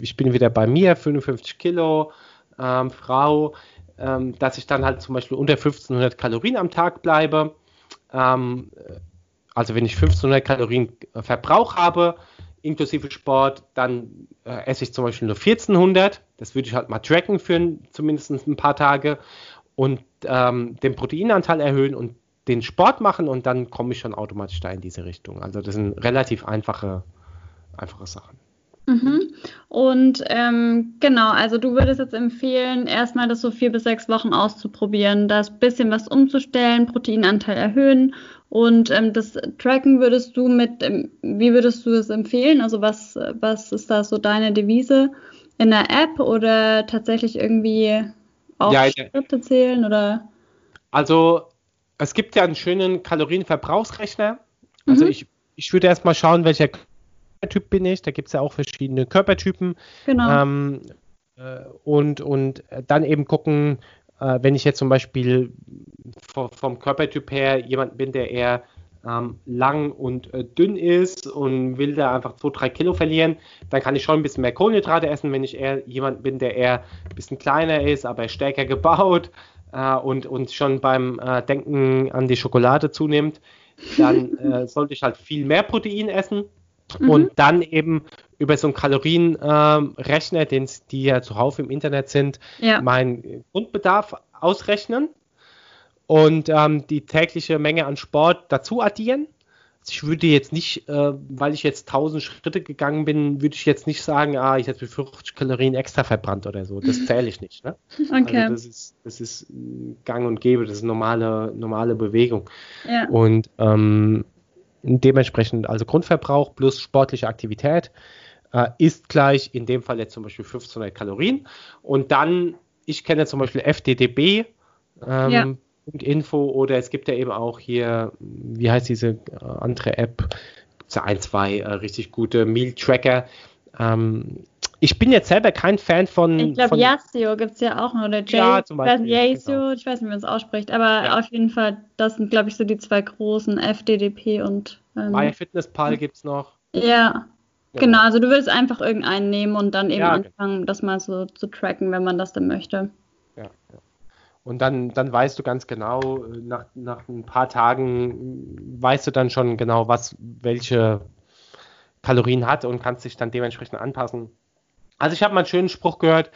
ich 0.00 0.16
bin 0.16 0.32
wieder 0.32 0.50
bei 0.50 0.66
mir, 0.66 0.96
55 0.96 1.58
Kilo, 1.58 2.12
ähm, 2.58 2.90
Frau, 2.90 3.54
ähm, 3.98 4.38
dass 4.38 4.58
ich 4.58 4.66
dann 4.66 4.84
halt 4.84 5.02
zum 5.02 5.14
Beispiel 5.14 5.36
unter 5.36 5.54
1500 5.54 6.18
Kalorien 6.18 6.56
am 6.56 6.70
Tag 6.70 7.02
bleibe. 7.02 7.54
Ähm, 8.12 8.70
also 9.54 9.74
wenn 9.74 9.84
ich 9.84 9.94
1500 9.94 10.44
Kalorien 10.44 10.92
äh, 11.14 11.22
Verbrauch 11.22 11.76
habe, 11.76 12.16
inklusive 12.62 13.10
Sport, 13.10 13.62
dann 13.74 14.26
äh, 14.44 14.66
esse 14.66 14.84
ich 14.84 14.94
zum 14.94 15.04
Beispiel 15.04 15.28
nur 15.28 15.36
1400. 15.36 16.22
Das 16.38 16.54
würde 16.54 16.68
ich 16.68 16.74
halt 16.74 16.88
mal 16.88 16.98
tracken 16.98 17.38
für 17.38 17.78
zumindest 17.92 18.30
ein 18.30 18.56
paar 18.56 18.74
Tage 18.74 19.18
und 19.76 20.00
ähm, 20.24 20.76
den 20.76 20.96
Proteinanteil 20.96 21.60
erhöhen 21.60 21.94
und 21.94 22.16
den 22.48 22.62
Sport 22.62 23.00
machen 23.00 23.28
und 23.28 23.46
dann 23.46 23.70
komme 23.70 23.92
ich 23.92 24.00
schon 24.00 24.14
automatisch 24.14 24.60
da 24.60 24.70
in 24.70 24.80
diese 24.80 25.04
Richtung. 25.04 25.42
Also 25.42 25.60
das 25.60 25.74
sind 25.74 25.92
relativ 26.04 26.44
einfache, 26.44 27.02
einfache 27.76 28.06
Sachen. 28.06 28.38
Mhm. 28.86 29.23
Und 29.74 30.22
ähm, 30.28 30.94
genau, 31.00 31.32
also 31.32 31.58
du 31.58 31.72
würdest 31.72 31.98
jetzt 31.98 32.14
empfehlen, 32.14 32.86
erstmal 32.86 33.26
das 33.26 33.40
so 33.40 33.50
vier 33.50 33.72
bis 33.72 33.82
sechs 33.82 34.08
Wochen 34.08 34.32
auszuprobieren, 34.32 35.26
das 35.26 35.58
bisschen 35.58 35.90
was 35.90 36.06
umzustellen, 36.06 36.86
Proteinanteil 36.86 37.56
erhöhen 37.56 38.14
und 38.50 38.92
ähm, 38.92 39.12
das 39.12 39.32
Tracken 39.58 39.98
würdest 39.98 40.36
du 40.36 40.46
mit, 40.46 40.84
ähm, 40.84 41.10
wie 41.22 41.52
würdest 41.52 41.84
du 41.84 41.90
das 41.90 42.08
empfehlen? 42.08 42.60
Also 42.60 42.82
was, 42.82 43.18
was 43.40 43.72
ist 43.72 43.90
da 43.90 44.04
so 44.04 44.16
deine 44.16 44.52
Devise 44.52 45.10
in 45.58 45.70
der 45.70 45.90
App 45.90 46.20
oder 46.20 46.86
tatsächlich 46.86 47.36
irgendwie 47.36 48.04
auch 48.60 48.72
ja, 48.72 48.88
Schritte 48.92 49.40
zählen 49.40 49.84
oder? 49.84 50.28
Also 50.92 51.48
es 51.98 52.14
gibt 52.14 52.36
ja 52.36 52.44
einen 52.44 52.54
schönen 52.54 53.02
Kalorienverbrauchsrechner. 53.02 54.38
Also 54.86 55.04
mhm. 55.04 55.10
ich, 55.10 55.26
ich 55.56 55.72
würde 55.72 55.88
erstmal 55.88 56.14
schauen, 56.14 56.44
welcher 56.44 56.68
Körpertyp 57.44 57.70
bin 57.70 57.84
ich. 57.84 58.02
Da 58.02 58.10
gibt 58.10 58.28
es 58.28 58.32
ja 58.32 58.40
auch 58.40 58.52
verschiedene 58.52 59.06
Körpertypen. 59.06 59.76
Genau. 60.06 60.42
Ähm, 60.42 60.80
äh, 61.36 61.60
und, 61.84 62.20
und 62.20 62.64
dann 62.86 63.04
eben 63.04 63.26
gucken, 63.26 63.78
äh, 64.20 64.38
wenn 64.42 64.54
ich 64.54 64.64
jetzt 64.64 64.78
zum 64.78 64.88
Beispiel 64.88 65.52
vom, 66.32 66.50
vom 66.50 66.78
Körpertyp 66.78 67.30
her 67.30 67.58
jemand 67.58 67.96
bin, 67.96 68.12
der 68.12 68.30
eher 68.30 68.62
ähm, 69.06 69.38
lang 69.44 69.92
und 69.92 70.32
äh, 70.32 70.44
dünn 70.44 70.76
ist 70.76 71.26
und 71.26 71.76
will 71.76 71.94
da 71.94 72.14
einfach 72.14 72.36
2, 72.36 72.50
3 72.50 72.68
Kilo 72.70 72.94
verlieren, 72.94 73.36
dann 73.68 73.82
kann 73.82 73.96
ich 73.96 74.02
schon 74.02 74.20
ein 74.20 74.22
bisschen 74.22 74.42
mehr 74.42 74.54
Kohlenhydrate 74.54 75.08
essen. 75.08 75.30
Wenn 75.32 75.44
ich 75.44 75.58
eher 75.58 75.86
jemand 75.86 76.22
bin, 76.22 76.38
der 76.38 76.56
eher 76.56 76.84
ein 77.10 77.14
bisschen 77.14 77.38
kleiner 77.38 77.82
ist, 77.82 78.06
aber 78.06 78.28
stärker 78.28 78.64
gebaut, 78.64 79.30
äh, 79.72 79.96
und, 79.96 80.24
und 80.26 80.52
schon 80.52 80.80
beim 80.80 81.18
äh, 81.18 81.42
Denken 81.42 82.10
an 82.12 82.28
die 82.28 82.36
Schokolade 82.36 82.90
zunimmt, 82.92 83.40
dann 83.98 84.38
äh, 84.38 84.66
sollte 84.68 84.94
ich 84.94 85.02
halt 85.02 85.16
viel 85.16 85.44
mehr 85.44 85.64
Protein 85.64 86.08
essen 86.08 86.44
mhm. 86.98 87.10
und 87.10 87.32
dann 87.36 87.62
eben 87.62 88.04
über 88.38 88.56
so 88.56 88.66
einen 88.66 88.74
Kalorienrechner, 88.74 90.40
ähm, 90.40 90.48
den 90.48 90.68
die 90.90 91.04
ja 91.04 91.22
zuhauf 91.22 91.58
im 91.58 91.70
Internet 91.70 92.08
sind, 92.08 92.40
ja. 92.58 92.80
meinen 92.80 93.44
Grundbedarf 93.52 94.14
ausrechnen 94.40 95.08
und 96.06 96.48
ähm, 96.48 96.86
die 96.86 97.02
tägliche 97.02 97.58
Menge 97.58 97.86
an 97.86 97.96
Sport 97.96 98.46
dazu 98.50 98.80
addieren 98.80 99.28
ich 99.90 100.04
würde 100.04 100.26
jetzt 100.26 100.52
nicht, 100.52 100.88
äh, 100.88 101.12
weil 101.28 101.52
ich 101.52 101.62
jetzt 101.62 101.88
1000 101.88 102.22
Schritte 102.22 102.62
gegangen 102.62 103.04
bin, 103.04 103.42
würde 103.42 103.54
ich 103.54 103.66
jetzt 103.66 103.86
nicht 103.86 104.02
sagen, 104.02 104.36
ah, 104.36 104.56
ich 104.56 104.68
habe 104.68 104.86
50 104.86 105.34
Kalorien 105.34 105.74
extra 105.74 106.04
verbrannt 106.04 106.46
oder 106.46 106.64
so. 106.64 106.80
Das 106.80 107.04
zähle 107.06 107.28
ich 107.28 107.40
nicht. 107.40 107.64
Ne? 107.64 107.76
Okay. 107.98 108.38
Also 108.38 108.54
das 108.54 108.66
ist, 108.66 108.96
das 109.04 109.20
ist 109.20 109.46
gang 110.04 110.26
und 110.26 110.40
gäbe, 110.40 110.64
das 110.64 110.78
ist 110.78 110.84
normale, 110.84 111.52
normale 111.54 111.94
Bewegung. 111.94 112.48
Ja. 112.88 113.08
Und 113.08 113.50
ähm, 113.58 114.24
dementsprechend, 114.84 115.68
also 115.68 115.84
Grundverbrauch 115.84 116.54
plus 116.54 116.80
sportliche 116.80 117.28
Aktivität 117.28 117.90
äh, 118.52 118.68
ist 118.78 119.08
gleich 119.08 119.50
in 119.52 119.66
dem 119.66 119.82
Fall 119.82 119.98
jetzt 119.98 120.12
zum 120.12 120.22
Beispiel 120.22 120.44
1500 120.44 120.94
Kalorien. 120.94 121.46
Und 121.82 122.12
dann, 122.12 122.54
ich 122.86 123.04
kenne 123.04 123.26
zum 123.26 123.40
Beispiel 123.40 123.62
FDDB. 123.62 124.44
Ähm, 125.06 125.30
ja. 125.30 125.54
Info 125.92 126.46
oder 126.46 126.78
es 126.78 126.88
gibt 126.88 127.08
ja 127.08 127.14
eben 127.14 127.30
auch 127.30 127.58
hier, 127.58 128.12
wie 128.18 128.70
heißt 128.70 128.88
diese 128.88 129.08
äh, 129.08 129.44
andere 129.60 129.98
App? 129.98 130.34
Gibt 130.78 130.96
ein, 130.96 131.20
zwei 131.20 131.58
äh, 131.58 131.72
richtig 131.72 132.10
gute 132.10 132.46
Meal-Tracker. 132.46 133.26
Ähm, 133.78 134.44
ich 134.80 134.98
bin 134.98 135.12
jetzt 135.12 135.28
selber 135.28 135.52
kein 135.52 135.78
Fan 135.78 136.06
von. 136.06 136.38
Ich 136.38 136.54
glaube, 136.54 136.76
Yasio 136.76 137.36
gibt 137.36 137.52
es 137.52 137.60
ja 137.60 137.84
auch 137.84 137.94
noch, 137.94 138.04
oder 138.04 138.24
Jay, 138.24 138.38
ja, 138.38 138.64
zum 138.64 138.76
Beispiel. 138.76 139.08
Yasio, 139.08 139.54
genau. 139.54 139.72
ich 139.72 139.86
weiß 139.86 140.00
nicht, 140.00 140.06
wie 140.06 140.10
man 140.10 140.18
es 140.18 140.24
ausspricht, 140.24 140.70
aber 140.70 141.04
ja. 141.04 141.18
auf 141.18 141.26
jeden 141.30 141.50
Fall, 141.50 141.78
das 141.96 142.16
sind, 142.16 142.30
glaube 142.30 142.48
ich, 142.48 142.56
so 142.56 142.64
die 142.64 142.76
zwei 142.76 143.02
großen, 143.02 143.58
FDDP 143.58 144.42
und. 144.42 144.80
Ähm, 144.96 145.12
MyFitnessPal 145.12 145.96
gibt 145.96 146.16
es 146.16 146.24
noch. 146.24 146.52
Ja. 146.72 147.26
Genau, 147.76 148.00
also 148.00 148.20
du 148.20 148.30
willst 148.30 148.48
einfach 148.48 148.80
irgendeinen 148.80 149.30
nehmen 149.30 149.56
und 149.56 149.74
dann 149.74 149.90
eben 149.90 150.00
ja, 150.00 150.12
anfangen, 150.12 150.54
genau. 150.54 150.66
das 150.66 150.82
mal 150.82 151.00
so 151.00 151.26
zu 151.26 151.48
tracken, 151.48 151.90
wenn 151.90 152.04
man 152.04 152.18
das 152.18 152.32
denn 152.32 152.46
möchte. 152.46 152.90
Ja, 153.36 153.44
ja. 153.44 153.78
Und 154.44 154.58
dann, 154.58 154.90
dann 154.90 155.10
weißt 155.10 155.38
du 155.38 155.42
ganz 155.42 155.66
genau, 155.66 156.24
nach, 156.40 156.66
nach 156.74 157.08
ein 157.08 157.24
paar 157.24 157.48
Tagen 157.48 158.56
weißt 158.80 159.06
du 159.06 159.10
dann 159.10 159.30
schon 159.30 159.56
genau, 159.56 159.88
was 159.88 160.14
welche 160.18 161.00
Kalorien 162.02 162.46
hat 162.46 162.64
und 162.64 162.82
kannst 162.82 163.04
dich 163.04 163.16
dann 163.16 163.30
dementsprechend 163.30 163.80
anpassen. 163.80 164.30
Also 164.98 165.14
ich 165.14 165.22
habe 165.22 165.34
mal 165.34 165.40
einen 165.40 165.48
schönen 165.48 165.68
Spruch 165.68 165.98
gehört, 165.98 166.30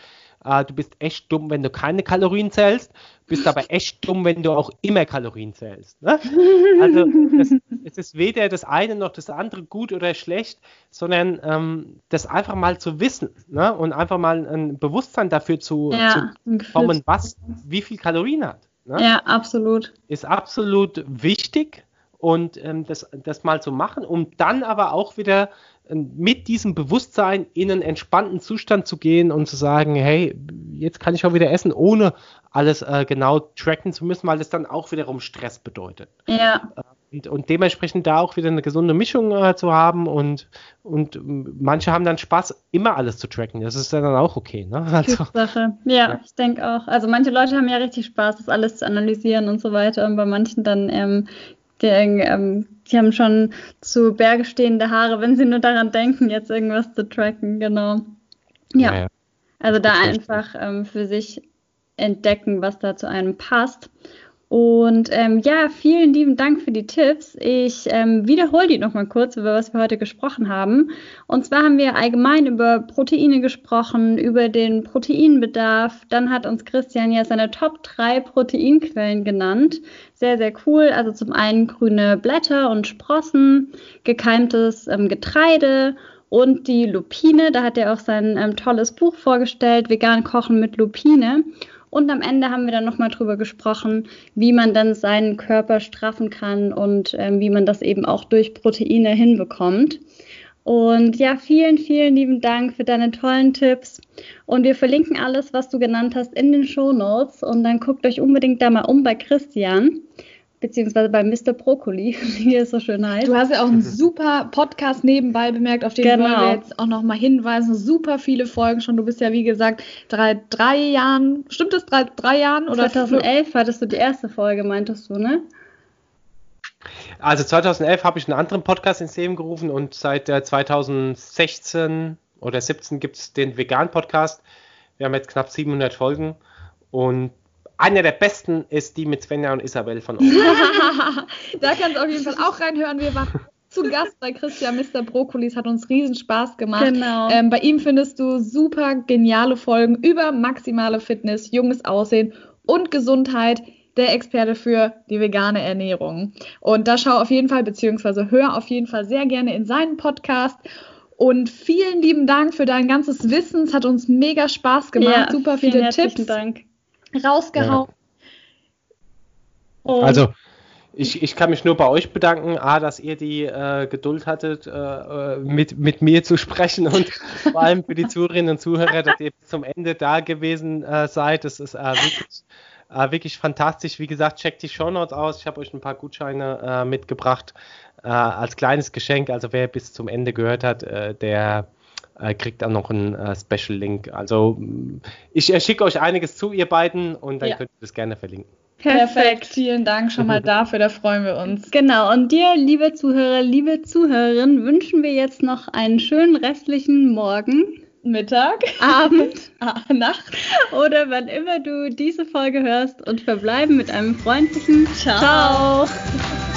äh, 0.44 0.64
du 0.64 0.74
bist 0.74 0.94
echt 0.98 1.30
dumm, 1.32 1.50
wenn 1.50 1.62
du 1.62 1.70
keine 1.70 2.02
Kalorien 2.02 2.50
zählst, 2.50 2.92
bist 3.26 3.46
aber 3.46 3.70
echt 3.70 4.06
dumm, 4.06 4.24
wenn 4.24 4.42
du 4.42 4.52
auch 4.52 4.70
immer 4.82 5.04
Kalorien 5.04 5.52
zählst. 5.54 6.00
Ne? 6.02 6.18
Also 6.80 7.06
das, 7.36 7.52
es 7.84 7.98
ist 7.98 8.16
weder 8.16 8.48
das 8.48 8.62
eine 8.64 8.94
noch 8.94 9.10
das 9.10 9.30
andere 9.30 9.64
gut 9.64 9.92
oder 9.92 10.14
schlecht, 10.14 10.60
sondern 10.90 11.40
ähm, 11.42 12.00
das 12.08 12.26
einfach 12.26 12.54
mal 12.54 12.78
zu 12.78 13.00
wissen 13.00 13.30
ne? 13.48 13.74
und 13.74 13.92
einfach 13.92 14.18
mal 14.18 14.46
ein 14.46 14.78
Bewusstsein 14.78 15.28
dafür 15.28 15.58
zu, 15.58 15.90
ja, 15.92 16.32
zu 16.44 16.56
bekommen, 16.56 17.02
was 17.04 17.36
wie 17.64 17.82
viel 17.82 17.96
Kalorien 17.96 18.46
hat. 18.46 18.68
Ne? 18.84 19.02
Ja, 19.02 19.22
absolut. 19.24 19.92
Ist 20.06 20.24
absolut 20.24 21.04
wichtig 21.06 21.84
und 22.18 22.62
ähm, 22.62 22.84
das, 22.84 23.08
das 23.12 23.44
mal 23.44 23.60
zu 23.60 23.72
machen, 23.72 24.04
um 24.04 24.36
dann 24.36 24.62
aber 24.62 24.92
auch 24.92 25.16
wieder 25.16 25.50
mit 25.90 26.48
diesem 26.48 26.74
Bewusstsein 26.74 27.46
in 27.54 27.70
einen 27.70 27.82
entspannten 27.82 28.40
Zustand 28.40 28.86
zu 28.86 28.96
gehen 28.96 29.32
und 29.32 29.46
zu 29.46 29.56
sagen, 29.56 29.94
hey, 29.94 30.34
jetzt 30.72 31.00
kann 31.00 31.14
ich 31.14 31.24
auch 31.24 31.34
wieder 31.34 31.50
essen, 31.50 31.72
ohne 31.72 32.14
alles 32.50 32.82
äh, 32.82 33.04
genau 33.06 33.40
tracken 33.40 33.92
zu 33.92 34.04
müssen, 34.04 34.26
weil 34.26 34.40
es 34.40 34.50
dann 34.50 34.66
auch 34.66 34.90
wiederum 34.92 35.20
Stress 35.20 35.58
bedeutet. 35.58 36.08
Ja. 36.26 36.72
Und, 37.10 37.26
und 37.26 37.48
dementsprechend 37.48 38.06
da 38.06 38.18
auch 38.18 38.36
wieder 38.36 38.48
eine 38.48 38.60
gesunde 38.60 38.92
Mischung 38.92 39.32
äh, 39.32 39.54
zu 39.56 39.72
haben 39.72 40.06
und, 40.06 40.48
und 40.82 41.18
manche 41.60 41.90
haben 41.90 42.04
dann 42.04 42.18
Spaß, 42.18 42.64
immer 42.70 42.96
alles 42.96 43.16
zu 43.16 43.26
tracken. 43.26 43.62
Das 43.62 43.74
ist 43.74 43.92
dann 43.92 44.04
auch 44.04 44.36
okay. 44.36 44.66
Ne? 44.66 44.86
Also, 44.92 45.24
Sache. 45.32 45.74
Ja, 45.84 45.94
ja. 45.94 46.20
ich 46.24 46.34
denke 46.34 46.66
auch. 46.66 46.86
Also 46.86 47.08
manche 47.08 47.30
Leute 47.30 47.56
haben 47.56 47.68
ja 47.68 47.76
richtig 47.76 48.06
Spaß, 48.06 48.36
das 48.36 48.48
alles 48.48 48.78
zu 48.78 48.86
analysieren 48.86 49.48
und 49.48 49.60
so 49.60 49.72
weiter 49.72 50.04
und 50.06 50.16
bei 50.16 50.26
manchen 50.26 50.64
dann 50.64 50.90
ähm, 50.90 51.28
die, 51.82 51.86
ähm, 51.86 52.66
die 52.90 52.98
haben 52.98 53.12
schon 53.12 53.52
zu 53.80 54.14
Berge 54.14 54.44
stehende 54.44 54.90
Haare, 54.90 55.20
wenn 55.20 55.36
sie 55.36 55.44
nur 55.44 55.60
daran 55.60 55.92
denken, 55.92 56.30
jetzt 56.30 56.50
irgendwas 56.50 56.92
zu 56.94 57.08
tracken, 57.08 57.60
genau. 57.60 58.00
Ja. 58.74 58.90
Naja. 58.90 59.06
Also 59.60 59.80
da 59.80 59.92
einfach 60.00 60.54
ähm, 60.58 60.84
für 60.84 61.06
sich 61.06 61.42
entdecken, 61.96 62.62
was 62.62 62.78
da 62.78 62.96
zu 62.96 63.08
einem 63.08 63.36
passt. 63.36 63.90
Und 64.48 65.10
ähm, 65.12 65.40
ja, 65.40 65.68
vielen 65.68 66.14
lieben 66.14 66.36
Dank 66.36 66.62
für 66.62 66.70
die 66.70 66.86
Tipps. 66.86 67.36
Ich 67.38 67.86
ähm, 67.90 68.26
wiederhole 68.26 68.66
die 68.66 68.78
nochmal 68.78 69.06
kurz, 69.06 69.36
über 69.36 69.54
was 69.54 69.74
wir 69.74 69.80
heute 69.80 69.98
gesprochen 69.98 70.48
haben. 70.48 70.90
Und 71.26 71.44
zwar 71.44 71.64
haben 71.64 71.76
wir 71.76 71.96
allgemein 71.96 72.46
über 72.46 72.80
Proteine 72.80 73.42
gesprochen, 73.42 74.16
über 74.16 74.48
den 74.48 74.84
Proteinbedarf. 74.84 76.00
Dann 76.08 76.30
hat 76.30 76.46
uns 76.46 76.64
Christian 76.64 77.12
ja 77.12 77.26
seine 77.26 77.50
Top 77.50 77.82
3 77.82 78.20
Proteinquellen 78.20 79.22
genannt. 79.22 79.82
Sehr, 80.14 80.38
sehr 80.38 80.54
cool. 80.66 80.88
Also 80.94 81.12
zum 81.12 81.32
einen 81.32 81.66
grüne 81.66 82.16
Blätter 82.16 82.70
und 82.70 82.86
Sprossen, 82.86 83.72
gekeimtes 84.04 84.88
ähm, 84.88 85.08
Getreide 85.08 85.94
und 86.30 86.68
die 86.68 86.86
Lupine. 86.86 87.52
Da 87.52 87.62
hat 87.62 87.76
er 87.76 87.92
auch 87.92 87.98
sein 87.98 88.38
ähm, 88.38 88.56
tolles 88.56 88.92
Buch 88.92 89.14
vorgestellt, 89.14 89.90
Vegan 89.90 90.24
Kochen 90.24 90.58
mit 90.58 90.78
Lupine. 90.78 91.44
Und 91.90 92.10
am 92.10 92.20
Ende 92.20 92.50
haben 92.50 92.66
wir 92.66 92.72
dann 92.72 92.84
nochmal 92.84 93.08
drüber 93.08 93.36
gesprochen, 93.36 94.08
wie 94.34 94.52
man 94.52 94.74
dann 94.74 94.94
seinen 94.94 95.36
Körper 95.36 95.80
straffen 95.80 96.30
kann 96.30 96.72
und 96.72 97.14
ähm, 97.18 97.40
wie 97.40 97.50
man 97.50 97.66
das 97.66 97.82
eben 97.82 98.04
auch 98.04 98.24
durch 98.24 98.54
Proteine 98.54 99.10
hinbekommt. 99.10 100.00
Und 100.64 101.16
ja, 101.16 101.36
vielen, 101.36 101.78
vielen 101.78 102.14
lieben 102.14 102.42
Dank 102.42 102.74
für 102.74 102.84
deine 102.84 103.10
tollen 103.10 103.54
Tipps. 103.54 104.02
Und 104.44 104.64
wir 104.64 104.74
verlinken 104.74 105.16
alles, 105.16 105.54
was 105.54 105.70
du 105.70 105.78
genannt 105.78 106.14
hast, 106.14 106.34
in 106.34 106.52
den 106.52 106.64
Show 106.64 106.92
Notes. 106.92 107.42
Und 107.42 107.64
dann 107.64 107.80
guckt 107.80 108.04
euch 108.04 108.20
unbedingt 108.20 108.60
da 108.60 108.68
mal 108.68 108.82
um 108.82 109.02
bei 109.02 109.14
Christian 109.14 110.02
beziehungsweise 110.60 111.08
bei 111.08 111.22
Mr. 111.22 111.52
Brokkoli, 111.52 112.16
wie 112.38 112.56
es 112.56 112.70
so 112.70 112.80
schön 112.80 113.06
heißt. 113.06 113.28
Du 113.28 113.34
hast 113.34 113.50
ja 113.50 113.62
auch 113.62 113.68
einen 113.68 113.82
super 113.82 114.48
Podcast 114.50 115.04
nebenbei 115.04 115.52
bemerkt, 115.52 115.84
auf 115.84 115.94
den 115.94 116.04
genau. 116.04 116.24
wollen 116.24 116.40
wir 116.40 116.54
jetzt 116.54 116.78
auch 116.78 116.86
nochmal 116.86 117.18
hinweisen. 117.18 117.74
Super 117.74 118.18
viele 118.18 118.46
Folgen 118.46 118.80
schon. 118.80 118.96
Du 118.96 119.04
bist 119.04 119.20
ja, 119.20 119.32
wie 119.32 119.44
gesagt, 119.44 119.82
drei, 120.08 120.40
drei 120.50 120.76
Jahren, 120.76 121.44
stimmt 121.48 121.72
das, 121.72 121.86
drei, 121.86 122.04
drei 122.04 122.38
Jahren? 122.38 122.68
Oder 122.68 122.90
2011 122.90 123.54
hattest 123.54 123.82
du 123.82 123.86
die 123.86 123.96
erste 123.96 124.28
Folge, 124.28 124.64
meintest 124.64 125.10
du, 125.10 125.14
ne? 125.14 125.42
Also 127.18 127.44
2011 127.44 128.04
habe 128.04 128.18
ich 128.18 128.28
einen 128.28 128.38
anderen 128.38 128.62
Podcast 128.62 129.00
ins 129.00 129.16
Leben 129.16 129.36
gerufen 129.36 129.70
und 129.70 129.94
seit 129.94 130.28
äh, 130.28 130.42
2016 130.42 132.16
oder 132.40 132.60
17 132.60 133.00
gibt 133.00 133.16
es 133.16 133.32
den 133.32 133.56
Vegan-Podcast. 133.56 134.42
Wir 134.96 135.06
haben 135.06 135.14
jetzt 135.14 135.28
knapp 135.28 135.50
700 135.50 135.94
Folgen 135.94 136.36
und 136.90 137.32
einer 137.78 138.02
der 138.02 138.12
besten 138.12 138.64
ist 138.68 138.96
die 138.96 139.06
mit 139.06 139.22
Svenja 139.22 139.52
und 139.52 139.62
Isabel 139.62 140.00
von 140.00 140.16
uns. 140.18 140.34
da 141.60 141.74
kannst 141.74 141.96
du 141.96 142.02
auf 142.02 142.08
jeden 142.10 142.24
Fall 142.24 142.34
auch 142.34 142.60
reinhören. 142.60 143.00
Wir 143.00 143.14
waren 143.14 143.28
zu 143.70 143.82
Gast 143.84 144.18
bei 144.20 144.32
Christian 144.32 144.76
Mr. 144.76 145.02
Brokkolis, 145.02 145.54
hat 145.54 145.66
uns 145.66 145.88
riesen 145.88 146.14
Spaß 146.14 146.56
gemacht. 146.56 146.86
Genau. 146.86 147.28
Ähm, 147.30 147.50
bei 147.50 147.58
ihm 147.58 147.78
findest 147.78 148.18
du 148.18 148.38
super 148.38 148.94
geniale 148.94 149.56
Folgen 149.56 149.96
über 149.96 150.32
maximale 150.32 151.00
Fitness, 151.00 151.52
junges 151.52 151.84
Aussehen 151.84 152.32
und 152.66 152.90
Gesundheit. 152.90 153.62
Der 153.96 154.14
Experte 154.14 154.54
für 154.54 154.94
die 155.10 155.18
vegane 155.18 155.60
Ernährung. 155.60 156.32
Und 156.60 156.86
da 156.86 156.96
schau 156.96 157.20
auf 157.20 157.32
jeden 157.32 157.48
Fall, 157.48 157.64
beziehungsweise 157.64 158.30
hör 158.30 158.56
auf 158.56 158.68
jeden 158.68 158.86
Fall 158.86 159.04
sehr 159.04 159.26
gerne 159.26 159.56
in 159.56 159.64
seinen 159.64 159.96
Podcast. 159.96 160.56
Und 161.16 161.50
vielen 161.50 162.00
lieben 162.00 162.28
Dank 162.28 162.54
für 162.54 162.64
dein 162.64 162.86
ganzes 162.86 163.28
Wissen. 163.28 163.64
Es 163.64 163.74
hat 163.74 163.84
uns 163.84 164.06
mega 164.06 164.48
Spaß 164.48 164.92
gemacht. 164.92 165.16
Ja, 165.16 165.32
Super 165.32 165.58
viele 165.58 165.88
Tipps. 165.88 166.26
Dank 166.26 166.67
rausgehauen. 167.14 167.88
Ja. 169.84 169.94
Also, 169.94 170.28
ich, 170.92 171.22
ich 171.22 171.36
kann 171.36 171.50
mich 171.50 171.64
nur 171.64 171.76
bei 171.76 171.86
euch 171.86 172.12
bedanken, 172.12 172.58
A, 172.58 172.80
dass 172.80 172.98
ihr 172.98 173.16
die 173.16 173.44
äh, 173.44 173.86
Geduld 173.86 174.26
hattet, 174.26 174.66
äh, 174.66 174.70
äh 174.70 175.38
mit, 175.38 175.78
mit 175.78 176.02
mir 176.02 176.24
zu 176.24 176.36
sprechen 176.36 176.88
und 176.88 177.08
vor 177.52 177.62
allem 177.62 177.84
für 177.84 177.94
die 177.94 178.08
Zuhörerinnen 178.08 178.52
und 178.52 178.60
Zuhörer, 178.60 179.04
dass 179.04 179.20
ihr 179.20 179.30
bis 179.30 179.48
zum 179.48 179.62
Ende 179.62 179.94
da 179.94 180.18
gewesen 180.18 180.82
äh, 180.82 181.06
seid. 181.06 181.44
Das 181.44 181.60
ist 181.60 181.74
äh, 181.74 181.78
wirklich, 181.78 182.26
äh, 182.90 183.10
wirklich 183.12 183.38
fantastisch. 183.38 184.00
Wie 184.00 184.08
gesagt, 184.08 184.40
checkt 184.40 184.60
die 184.62 184.68
Shownotes 184.68 185.12
aus. 185.12 185.38
Ich 185.38 185.46
habe 185.46 185.60
euch 185.60 185.72
ein 185.72 185.80
paar 185.80 185.94
Gutscheine 185.94 186.84
mitgebracht 186.84 187.54
als 188.02 188.56
kleines 188.56 188.92
Geschenk. 188.92 189.30
Also 189.30 189.52
wer 189.52 189.66
bis 189.66 189.92
zum 189.92 190.08
Ende 190.08 190.32
gehört 190.32 190.62
hat, 190.62 190.82
der 190.82 191.66
äh, 192.20 192.34
kriegt 192.34 192.62
dann 192.62 192.72
noch 192.72 192.90
einen 192.90 193.14
äh, 193.14 193.34
Special 193.34 193.78
Link. 193.78 194.12
Also 194.12 194.58
ich 195.32 195.52
äh, 195.52 195.60
schicke 195.60 195.84
euch 195.84 196.00
einiges 196.00 196.36
zu, 196.36 196.52
ihr 196.52 196.66
beiden, 196.66 197.14
und 197.14 197.40
dann 197.40 197.50
ja. 197.50 197.56
könnt 197.56 197.70
ihr 197.70 197.80
das 197.80 197.94
gerne 197.94 198.16
verlinken. 198.16 198.50
Perfekt, 198.78 199.46
vielen 199.46 199.84
Dank 199.84 200.12
schon 200.12 200.26
mal 200.28 200.40
dafür, 200.42 200.78
da 200.78 200.88
freuen 200.88 201.24
wir 201.24 201.36
uns. 201.36 201.70
Genau, 201.70 202.12
und 202.12 202.30
dir, 202.30 202.54
liebe 202.56 202.94
Zuhörer, 202.94 203.42
liebe 203.42 203.82
Zuhörerin, 203.82 204.64
wünschen 204.64 205.02
wir 205.02 205.12
jetzt 205.12 205.42
noch 205.42 205.68
einen 205.68 205.98
schönen 205.98 206.36
restlichen 206.36 207.12
Morgen. 207.12 207.64
Mittag, 208.04 208.64
Abend, 208.80 209.50
Nacht 209.92 210.36
oder 210.72 211.10
wann 211.10 211.28
immer 211.28 211.58
du 211.58 211.90
diese 211.90 212.24
Folge 212.24 212.62
hörst 212.62 213.06
und 213.06 213.20
verbleiben 213.20 213.76
mit 213.76 213.90
einem 213.90 214.14
freundlichen 214.14 214.86
Ciao. 214.94 215.84
Ciao. 215.86 216.47